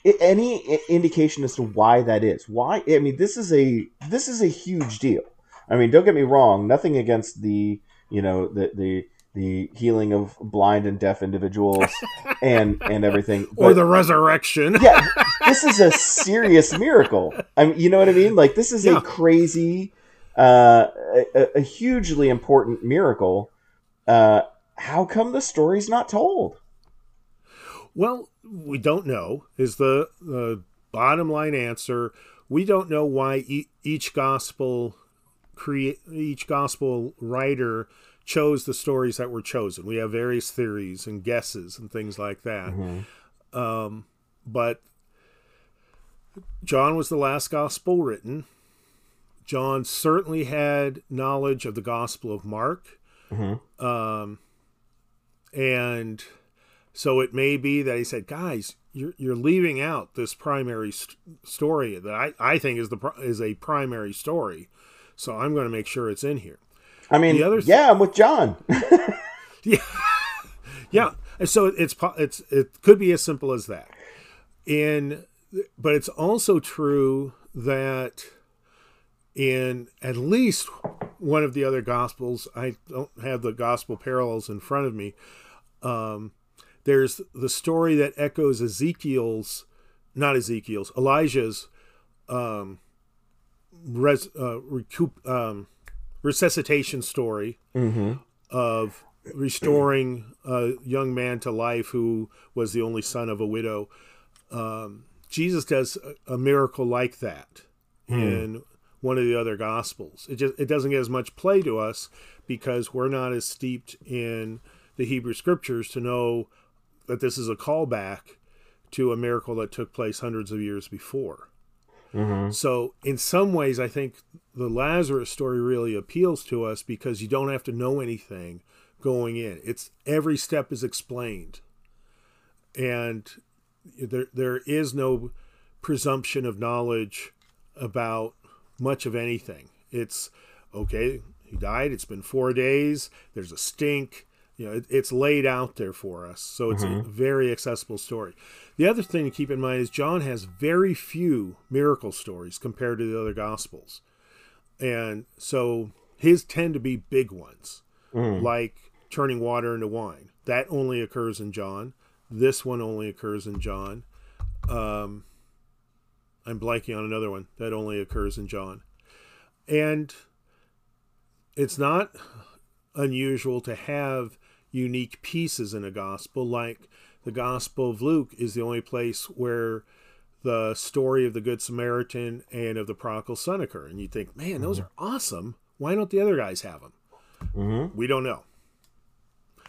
[0.04, 2.46] any indication as to why that is.
[2.46, 2.82] Why?
[2.86, 5.22] I mean, this is a this is a huge deal.
[5.70, 6.66] I mean, don't get me wrong.
[6.66, 11.90] Nothing against the you know the the the healing of blind and deaf individuals
[12.42, 15.06] and and everything but, or the resurrection yeah
[15.46, 18.84] this is a serious miracle i mean you know what i mean like this is
[18.84, 18.98] yeah.
[18.98, 19.92] a crazy
[20.36, 20.86] uh,
[21.34, 23.50] a, a, hugely important miracle.
[24.06, 24.42] Uh,
[24.76, 26.58] how come the story's not told?
[27.94, 29.44] Well, we don't know.
[29.58, 32.12] Is the the bottom line answer?
[32.48, 34.96] We don't know why e- each gospel
[35.54, 37.88] create each gospel writer
[38.24, 39.86] chose the stories that were chosen.
[39.86, 42.70] We have various theories and guesses and things like that.
[42.70, 43.58] Mm-hmm.
[43.58, 44.06] Um,
[44.46, 44.80] but
[46.64, 48.44] John was the last gospel written.
[49.44, 52.98] John certainly had knowledge of the Gospel of Mark.
[53.30, 53.84] Mm-hmm.
[53.84, 54.38] Um,
[55.52, 56.24] and
[56.92, 61.16] so it may be that he said, guys, you're, you're leaving out this primary st-
[61.44, 64.68] story that I, I think is the is a primary story.
[65.16, 66.58] So I'm going to make sure it's in here.
[67.10, 68.56] I mean, the other th- yeah, I'm with John.
[69.62, 69.76] yeah,
[70.90, 71.10] yeah.
[71.38, 73.88] And so it's it's it could be as simple as that.
[74.66, 75.24] In
[75.78, 78.24] but it's also true that
[79.34, 80.68] in at least
[81.18, 85.14] one of the other gospels i don't have the gospel parallels in front of me
[85.82, 86.32] um,
[86.84, 89.64] there's the story that echoes ezekiel's
[90.14, 91.68] not ezekiel's elijah's
[92.28, 92.78] um,
[93.84, 95.66] res, uh, recoup, um,
[96.22, 98.12] resuscitation story Mm-hmm.
[98.50, 99.04] of
[99.34, 103.88] restoring a young man to life who was the only son of a widow.
[104.50, 105.96] Um, Jesus does
[106.26, 107.62] a, a miracle like that
[108.08, 108.62] in
[109.00, 110.26] one of the other gospels.
[110.28, 112.08] It just it doesn't get as much play to us
[112.46, 114.60] because we're not as steeped in
[114.96, 116.48] the Hebrew scriptures to know
[117.06, 118.36] that this is a callback
[118.90, 121.48] to a miracle that took place hundreds of years before.
[122.14, 122.50] Mm-hmm.
[122.50, 124.16] So, in some ways, I think
[124.54, 128.62] the Lazarus story really appeals to us because you don't have to know anything
[129.00, 129.60] going in.
[129.64, 131.60] It's every step is explained,
[132.76, 133.28] and
[133.98, 135.30] there there is no
[135.80, 137.32] presumption of knowledge
[137.76, 138.34] about
[138.78, 139.70] much of anything.
[139.90, 140.30] It's
[140.74, 141.22] okay.
[141.44, 141.92] He died.
[141.92, 143.10] It's been four days.
[143.34, 144.26] There's a stink.
[144.56, 148.34] You know, it, it's laid out there for us, so it's a very accessible story.
[148.76, 152.98] The other thing to keep in mind is John has very few miracle stories compared
[152.98, 154.02] to the other gospels.
[154.78, 157.82] And so his tend to be big ones,
[158.42, 160.28] like turning water into wine.
[160.44, 161.94] That only occurs in John.
[162.30, 164.04] This one only occurs in John.
[164.68, 165.24] Um,
[166.46, 168.82] I'm blanking on another one that only occurs in John.
[169.66, 170.14] And
[171.56, 172.14] it's not
[172.94, 174.38] unusual to have
[174.72, 176.88] unique pieces in a gospel like
[177.24, 179.84] the gospel of luke is the only place where
[180.42, 184.36] the story of the good samaritan and of the prodigal son occur and you think
[184.36, 186.92] man those are awesome why don't the other guys have them
[187.56, 187.96] Mm-hmm.
[187.96, 188.44] we don't know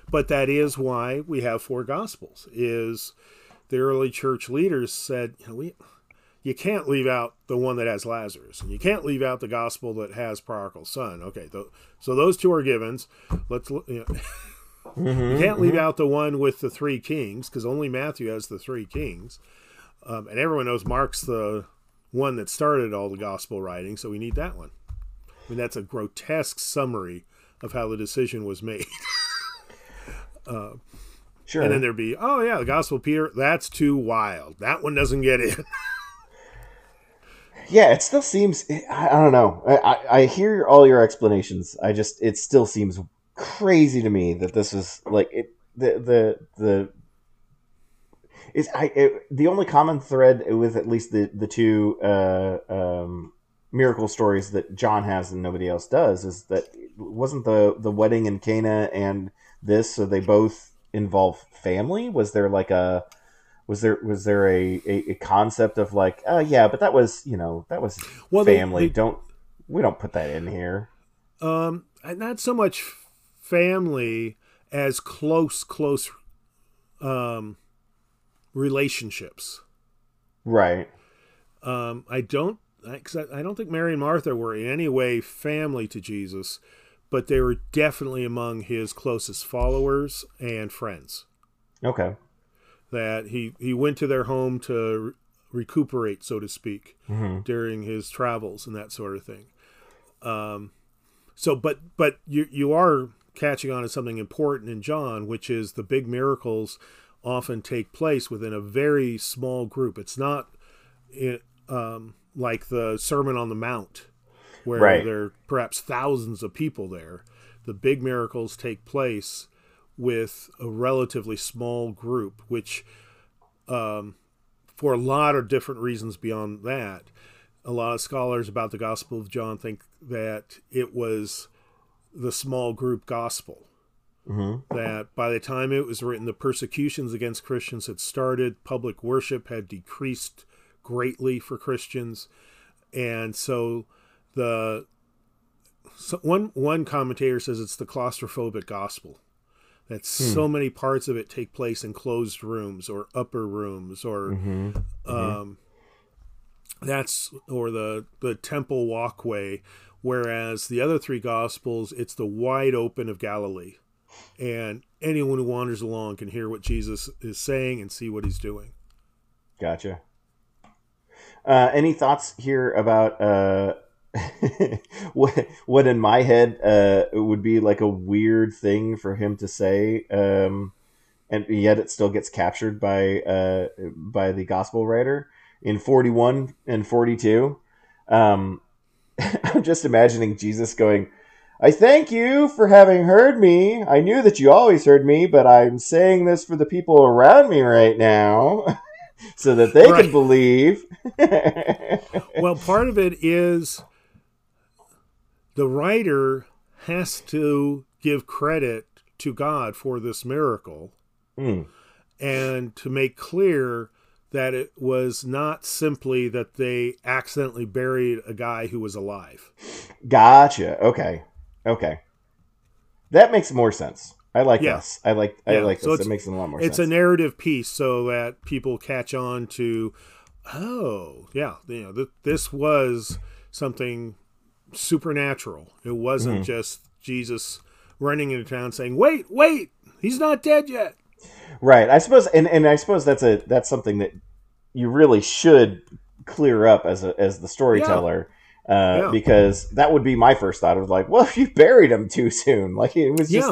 [0.10, 3.14] but that is why we have four gospels is
[3.70, 5.74] the early church leaders said you know we
[6.43, 9.47] you can't leave out the one that has Lazarus, and you can't leave out the
[9.47, 11.22] gospel that has prodigal son.
[11.24, 11.68] Okay, th-
[12.01, 13.08] so those two are givens.
[13.47, 14.06] Let's you, know,
[14.98, 15.80] you mm-hmm, can't leave mm-hmm.
[15.80, 19.40] out the one with the three kings because only Matthew has the three kings,
[20.06, 21.66] um, and everyone knows Mark's the
[22.12, 24.72] one that started all the gospel writing, so we need that one.
[25.30, 27.26] I mean, that's a grotesque summary
[27.62, 28.86] of how the decision was made.
[28.86, 28.88] Sure.
[30.46, 30.82] Um,
[31.54, 34.58] and then there'd be, oh yeah, the gospel of Peter, that's too wild.
[34.60, 35.56] That one doesn't get in.
[37.70, 38.66] yeah, it still seems.
[38.70, 39.64] I, I don't know.
[39.66, 41.78] I, I, I hear all your explanations.
[41.82, 43.00] I just it still seems
[43.36, 45.54] crazy to me that this is like it.
[45.76, 46.90] The the the
[48.54, 53.34] is I it, the only common thread with at least the the two uh, um,
[53.72, 56.66] miracle stories that John has and nobody else does is that
[56.98, 59.32] wasn't the the wedding in Cana and
[59.62, 62.10] this so they both involve family.
[62.10, 63.04] Was there like a
[63.66, 67.26] was there was there a, a, a concept of like oh yeah but that was
[67.26, 67.98] you know that was
[68.30, 69.18] Well, family they- don't
[69.68, 70.90] we don't put that in here
[71.42, 72.84] Um, not so much
[73.44, 74.38] family
[74.72, 76.10] as close, close
[77.02, 77.58] um,
[78.54, 79.62] relationships.
[80.46, 80.89] right
[81.62, 85.22] Um, I don't, because I, I don't think Mary and Martha were in any way
[85.22, 86.60] family to Jesus,
[87.10, 91.26] but they were definitely among his closest followers and friends.
[91.84, 92.16] okay
[92.91, 95.12] That he he went to their home to re-
[95.52, 99.48] recuperate, so to speak, hmm during his travels and that sort of thing.
[100.22, 100.72] Um,
[101.36, 105.74] so, but but you you are catching on to something important in John, which is
[105.74, 106.78] the big miracles
[107.24, 109.98] often take place within a very small group.
[109.98, 110.56] It's not
[111.10, 114.08] it, um, like the Sermon on the Mount,
[114.64, 115.06] where Right.
[115.06, 117.24] there are perhaps thousands of people there.
[117.66, 119.48] The big miracles take place
[119.98, 122.84] with a relatively small group, which
[123.68, 124.16] um,
[124.76, 127.04] for a lot of different reasons beyond that.
[127.64, 131.48] A lot of scholars about the Gospel of John think that it was
[132.16, 133.68] the small group gospel.
[134.28, 139.03] hmm That by the time it was written, the persecutions against Christians had started, public
[139.03, 140.45] worship had decreased
[140.84, 142.28] greatly for Christians,
[142.93, 143.86] and so
[144.36, 144.86] the
[145.95, 149.20] so one one commentator says it's the claustrophobic gospel
[149.89, 154.34] that so many parts of it take place in closed rooms or upper rooms or
[154.36, 154.72] hmm
[155.05, 155.57] um,
[156.82, 159.61] that's or the the temple walkway
[160.04, 163.78] whereas the other three gospels it's the wide open of galilee
[164.39, 168.38] and anyone who wanders along can hear what jesus is saying and see what he's
[168.38, 168.74] doing
[169.64, 170.01] Gotcha.
[171.45, 173.76] Uh, any thoughts here about uh,
[175.14, 179.47] what what in my head uh, would be like a weird thing for him to
[179.47, 180.74] say, um,
[181.30, 185.30] and yet it still gets captured by uh, by the gospel writer
[185.62, 187.60] in forty one and forty two.
[188.10, 188.60] Um,
[189.43, 191.09] I'm just imagining Jesus going.
[191.61, 193.84] I thank you for having heard me.
[193.84, 197.49] I knew that you always heard me, but I'm saying this for the people around
[197.49, 198.66] me right now.
[199.38, 200.03] so that they Right.
[200.03, 200.86] can believe.
[202.41, 203.82] well part of it is
[205.55, 206.45] the writer
[206.86, 208.88] has to give credit
[209.20, 210.91] to God for this miracle
[211.38, 211.66] Mm.
[212.20, 213.89] and to make clear
[214.34, 219.52] that it was not simply that they accidentally buried a guy who was alive.
[220.08, 220.78] Gotcha.
[220.84, 221.24] Okay.
[221.66, 222.02] Okay.
[223.12, 224.16] That makes more sense.
[224.36, 224.78] I like Yeah.
[224.78, 225.00] this.
[225.06, 225.38] I like.
[225.46, 225.60] I Yeah.
[225.64, 226.06] like So this.
[226.06, 226.80] It makes a lot more It's sense.
[226.80, 229.94] It's a narrative piece so that people catch on to,
[230.54, 233.20] oh, yeah, you know, th- this was
[233.52, 234.16] something
[234.74, 235.70] supernatural.
[235.86, 236.44] It wasn't Mm-hmm.
[236.46, 237.62] just Jesus
[238.00, 239.70] running into town saying, wait, wait,
[240.00, 240.96] he's not dead yet.
[241.62, 241.90] Right.
[241.90, 244.12] I suppose, and, and I suppose that's a that's something that
[244.74, 245.82] you really should
[246.26, 248.30] clear up as a as the storyteller,
[248.68, 249.10] uh, Yeah.
[249.12, 252.76] because that would be my first thought of like, well, you buried him too soon.
[252.82, 253.50] Like it was just,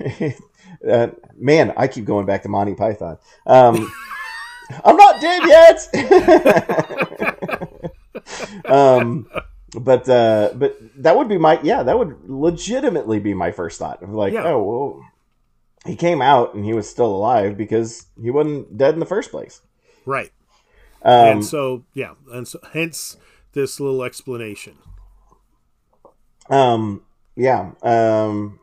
[0.88, 1.72] uh, man.
[1.76, 3.18] I keep going back to Monty Python.
[3.46, 3.92] Um,
[4.84, 5.88] I'm not dead yet.
[8.66, 9.28] um,
[9.80, 11.82] but uh, but that would be my yeah.
[11.82, 14.44] That would legitimately be my first thought of like, Yeah.
[14.44, 15.04] oh well
[15.86, 19.30] he came out and he was still alive because he wasn't dead in the first
[19.30, 19.60] place.
[20.06, 20.30] Right.
[21.02, 23.16] Um, and so, yeah, and so hence
[23.52, 24.76] this little explanation.
[26.48, 27.02] um,
[27.34, 27.72] yeah.
[27.82, 28.60] Um,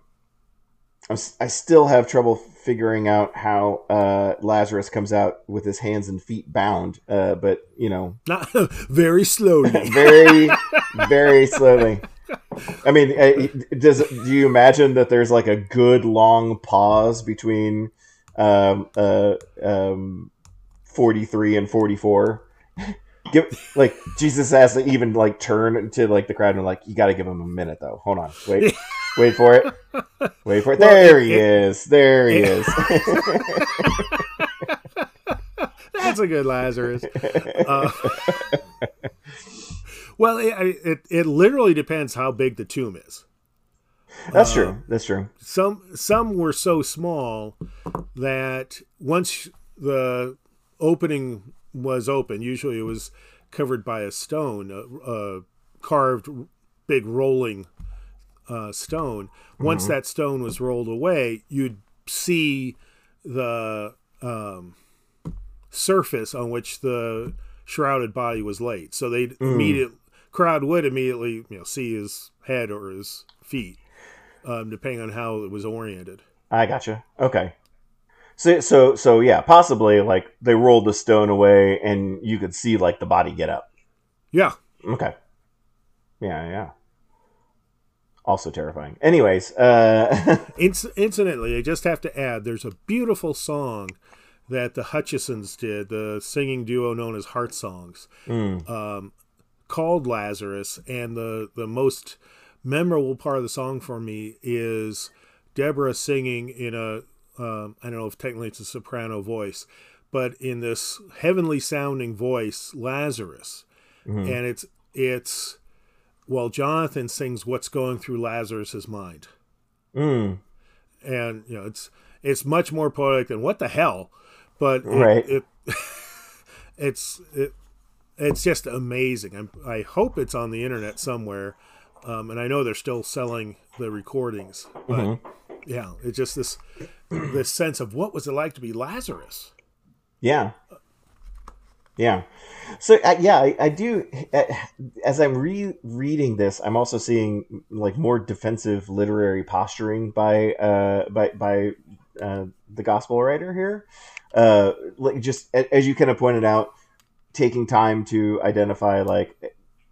[1.09, 6.21] I'm, still have trouble figuring out how uh, Lazarus comes out with his hands and
[6.21, 6.99] feet bound.
[7.09, 8.51] Uh, but you know, Not
[8.89, 9.89] very slowly.
[9.89, 10.49] very,
[11.09, 12.01] very slowly.
[12.85, 13.47] I mean, uh,
[13.77, 17.91] does do you imagine that there's like a good long pause between
[18.37, 20.31] um, uh, um,
[20.83, 22.43] 43 and 44?
[23.31, 23.45] Give
[23.75, 27.07] like Jesus has to even like turn to like the crowd and like you got
[27.07, 28.01] to give him a minute though.
[28.03, 28.73] Hold on, wait,
[29.17, 29.65] wait for it,
[30.45, 30.79] wait for it.
[30.79, 31.83] Well, There it- he it- is.
[31.85, 32.65] There he it- is.
[35.93, 37.03] That's a good Lazarus.
[37.67, 37.91] Uh,
[40.19, 43.25] well, it, it it literally depends how big the tomb is.
[44.33, 44.83] That's true.
[44.87, 45.29] That's true.
[45.37, 47.55] Some some were so small
[48.15, 49.47] that once
[49.77, 50.37] the
[50.79, 53.11] opening was open, usually it was
[53.49, 55.41] covered by a stone, a, a
[55.81, 56.27] carved
[56.85, 57.67] big rolling
[58.49, 59.29] uh, stone.
[59.57, 62.75] Once that stone was rolled away, you'd see
[63.23, 64.75] the um,
[65.69, 67.33] surface on which the
[67.65, 68.93] shrouded body was laid.
[68.93, 69.91] So they'd immediate
[70.31, 73.77] crowd would immediately you know see his head or his feet,
[74.45, 76.21] um, depending on how it was oriented.
[76.51, 77.03] I gotcha.
[77.19, 77.53] Okay.
[78.35, 82.77] So, so, so, yeah, possibly like they rolled the stone away and you could see
[82.77, 83.69] like the body get up.
[84.31, 84.53] Yeah,
[84.87, 85.13] Okay.
[86.21, 86.69] Yeah, yeah.
[88.25, 88.97] Also terrifying.
[89.01, 93.89] Anyways, uh, Inc- incidentally, I just have to add there's a beautiful song
[94.49, 99.13] that the Hutchisons did, the singing duo known as Heart Songs, mm, um,
[99.69, 100.79] called Lazarus.
[100.87, 102.17] And the, the most
[102.63, 105.09] memorable part of the song for me is
[105.55, 107.03] Deborah singing in a,
[107.41, 109.65] um, I don't know if technically it's a soprano voice,
[110.11, 113.63] but in this heavenly sounding voice, Lazarus.
[114.05, 114.25] mhm.
[114.25, 115.57] And it's, it's,
[116.27, 119.29] well, Jonathan sings what's going through Lazarus's mind
[119.95, 120.37] mm,
[121.03, 121.89] and you know it's
[122.21, 124.11] it's much more poetic than what the hell
[124.59, 125.27] but it, Right.
[125.27, 125.43] it
[126.77, 127.53] it's it,
[128.19, 131.55] it's just amazing I'm, i hope it's on the internet somewhere
[132.05, 135.19] um, and i know they're still selling the recordings but Mhm.
[135.65, 136.57] yeah it's just this
[137.09, 139.51] this sense of what was it like to be lazarus
[140.21, 140.51] yeah.
[141.97, 142.23] Yeah.
[142.79, 144.07] So, uh, yeah, I, I do.
[144.33, 144.43] Uh,
[145.05, 151.09] as I'm re reading this, I'm also seeing like more defensive literary posturing by, uh,
[151.09, 151.71] by, by,
[152.21, 153.85] uh, the gospel writer here.
[154.33, 156.73] Uh, like just as you kind of pointed out,
[157.33, 159.35] taking time to identify like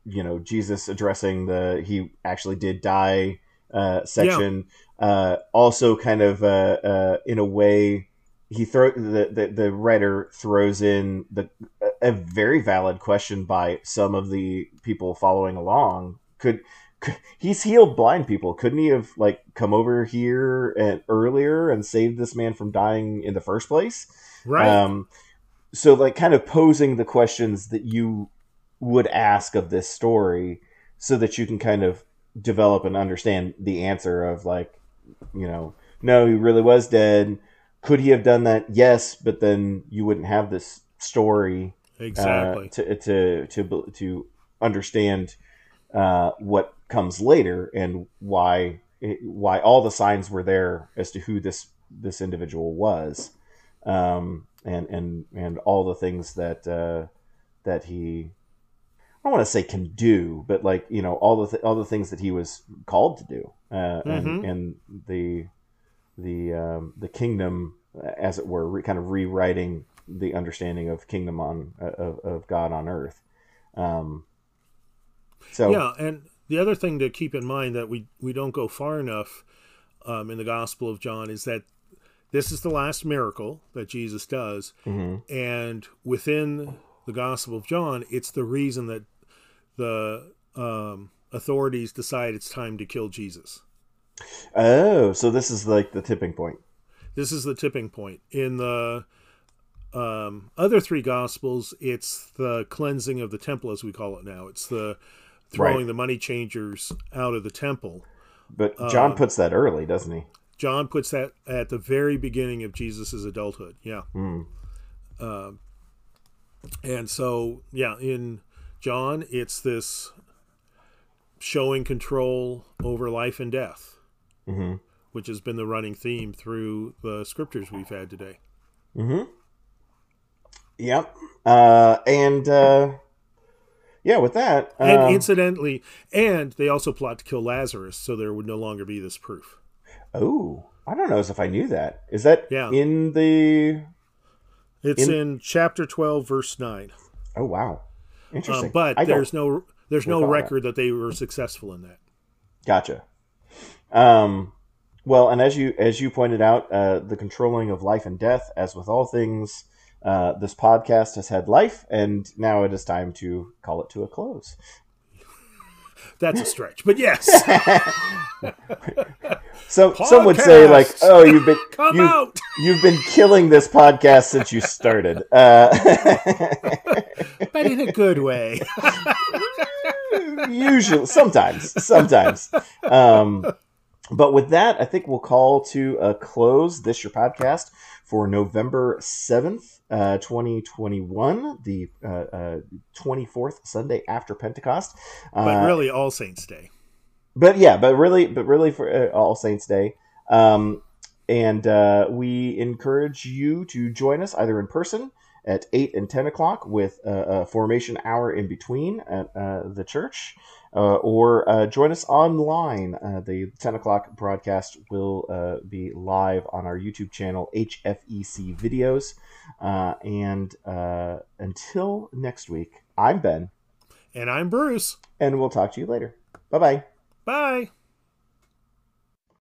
[0.05, 3.39] you know jesus addressing the he actually did die
[3.73, 4.65] uh section.
[4.99, 8.07] Uh also kind of uh, uh in a way
[8.49, 11.49] he throw the, the the writer throws in the
[12.01, 16.19] a very valid question by some of the people following along.
[16.37, 16.61] Could,
[16.99, 18.53] could he's healed blind people.
[18.53, 23.23] Couldn't he have like come over here and earlier and saved this man from dying
[23.23, 24.07] in the first place?
[24.45, 24.67] Right.
[24.67, 25.07] Um,
[25.77, 28.29] so like kind of posing the questions that you
[28.79, 30.61] would ask of this story
[30.97, 32.03] so that you can kind of
[32.39, 34.73] develop and understand the answer of like,
[35.33, 37.37] you know, no, he really was dead.
[37.81, 38.65] Could he have done that?
[38.69, 44.27] Yes, but then you wouldn't have this story uh, exactly to to to to
[44.61, 45.35] understand
[45.93, 48.81] uh, what comes later and why
[49.21, 53.31] why all the signs were there as to who this this individual was,
[53.85, 57.07] um, and and and all the things that uh,
[57.63, 58.31] that he.
[59.23, 61.75] I don't want to say can do, but like you know all the th- all
[61.75, 64.49] the things that he was called to do, uh, and, Mhm.
[64.49, 64.75] and
[65.07, 65.47] the
[66.17, 67.75] the um, the kingdom,
[68.17, 72.47] as it were, re- kind of rewriting the understanding of kingdom on uh, of, of
[72.47, 73.21] God on earth.
[73.75, 74.23] Um,
[75.51, 78.67] so Yeah, and the other thing to keep in mind that we we don't go
[78.69, 79.43] far enough
[80.05, 81.63] um, in the Gospel of John is that
[82.31, 85.21] this is the last miracle that Jesus does, mhm.
[85.29, 89.03] and within the Gospel of John, it's the reason that
[89.77, 93.61] the um, authorities decide it's time to kill Jesus.
[94.55, 96.57] oh, so this is like the tipping point.
[97.15, 98.21] This is the tipping point.
[98.31, 99.05] In the
[99.93, 104.47] um, other three Gospels, it's the cleansing of the temple, as we call it now.
[104.47, 104.97] It's the
[105.49, 105.87] throwing Right.
[105.87, 108.03] the money changers out of the temple.
[108.49, 110.23] But John Um, puts that early, doesn't he?
[110.57, 113.75] John puts that at the very beginning of Jesus' adulthood.
[113.83, 114.01] Yeah.
[114.13, 114.41] Hmm.
[115.19, 115.59] Um,
[116.83, 118.41] and so, yeah, in
[118.79, 120.11] John, it's this
[121.39, 123.97] showing control over life and death,
[124.45, 124.75] hmm
[125.13, 128.37] which has been the running theme through the scriptures we've had today.
[128.95, 129.23] hmm
[130.77, 131.15] Yep.
[131.43, 132.91] Uh, and uh,
[134.03, 135.81] yeah, with that, And um, incidentally,
[136.13, 139.57] and they also plot to kill Lazarus, so there would no longer be this proof.
[140.21, 142.03] Oh, I don't know as if I knew that.
[142.11, 142.69] Is that Yeah.
[142.71, 143.83] in the?
[144.83, 146.91] It's In- in, chapter 12, verse 9.
[147.35, 147.81] Oh wow,
[148.33, 148.67] interesting.
[148.67, 150.41] Um, but I there's no there's no recall that.
[150.43, 151.99] record that they were successful in that.
[152.65, 153.03] Gotcha.
[153.91, 154.53] Um,
[155.05, 158.51] well, and as you as you pointed out, uh, the controlling of life and death,
[158.57, 159.65] as with all things,
[160.03, 164.03] uh, this podcast has had life, and now it is time to call it to
[164.03, 164.57] a close.
[166.19, 167.29] That's a stretch, but yes,
[169.69, 171.57] So some would say, like, "Oh, you've been
[171.93, 175.69] you, you've been killing this podcast since you started." Uh,
[177.51, 178.61] but in a good way.
[180.49, 182.49] usually sometimes sometimes
[182.83, 183.45] um
[184.11, 187.71] but with that i think we'll call to a close this your podcast
[188.03, 192.59] for november 7th uh 2021 the uh, uh
[192.97, 194.97] 24th sunday after pentecost
[195.33, 196.69] uh, But really, All Saints Day.
[197.35, 199.95] but yeah, but really, but really for uh, All Saints Day,
[200.29, 200.81] um,
[201.29, 205.11] and uh, we encourage you to join us either in person
[205.45, 209.83] at eight and ten o'clock with a, a formation hour in between at uh, the
[209.83, 210.35] church,
[210.73, 212.95] or uh, join us online.
[212.95, 219.13] Uh, the ten o'clock broadcast will uh, be live on our YouTube channel HFEC Videos,
[219.61, 223.49] uh, and uh, until next week, I'm Ben,
[224.13, 224.97] And I'm Bruce.
[225.19, 226.15] and we'll talk to you later.
[226.49, 226.83] Bye bye.
[227.25, 227.71] Bye.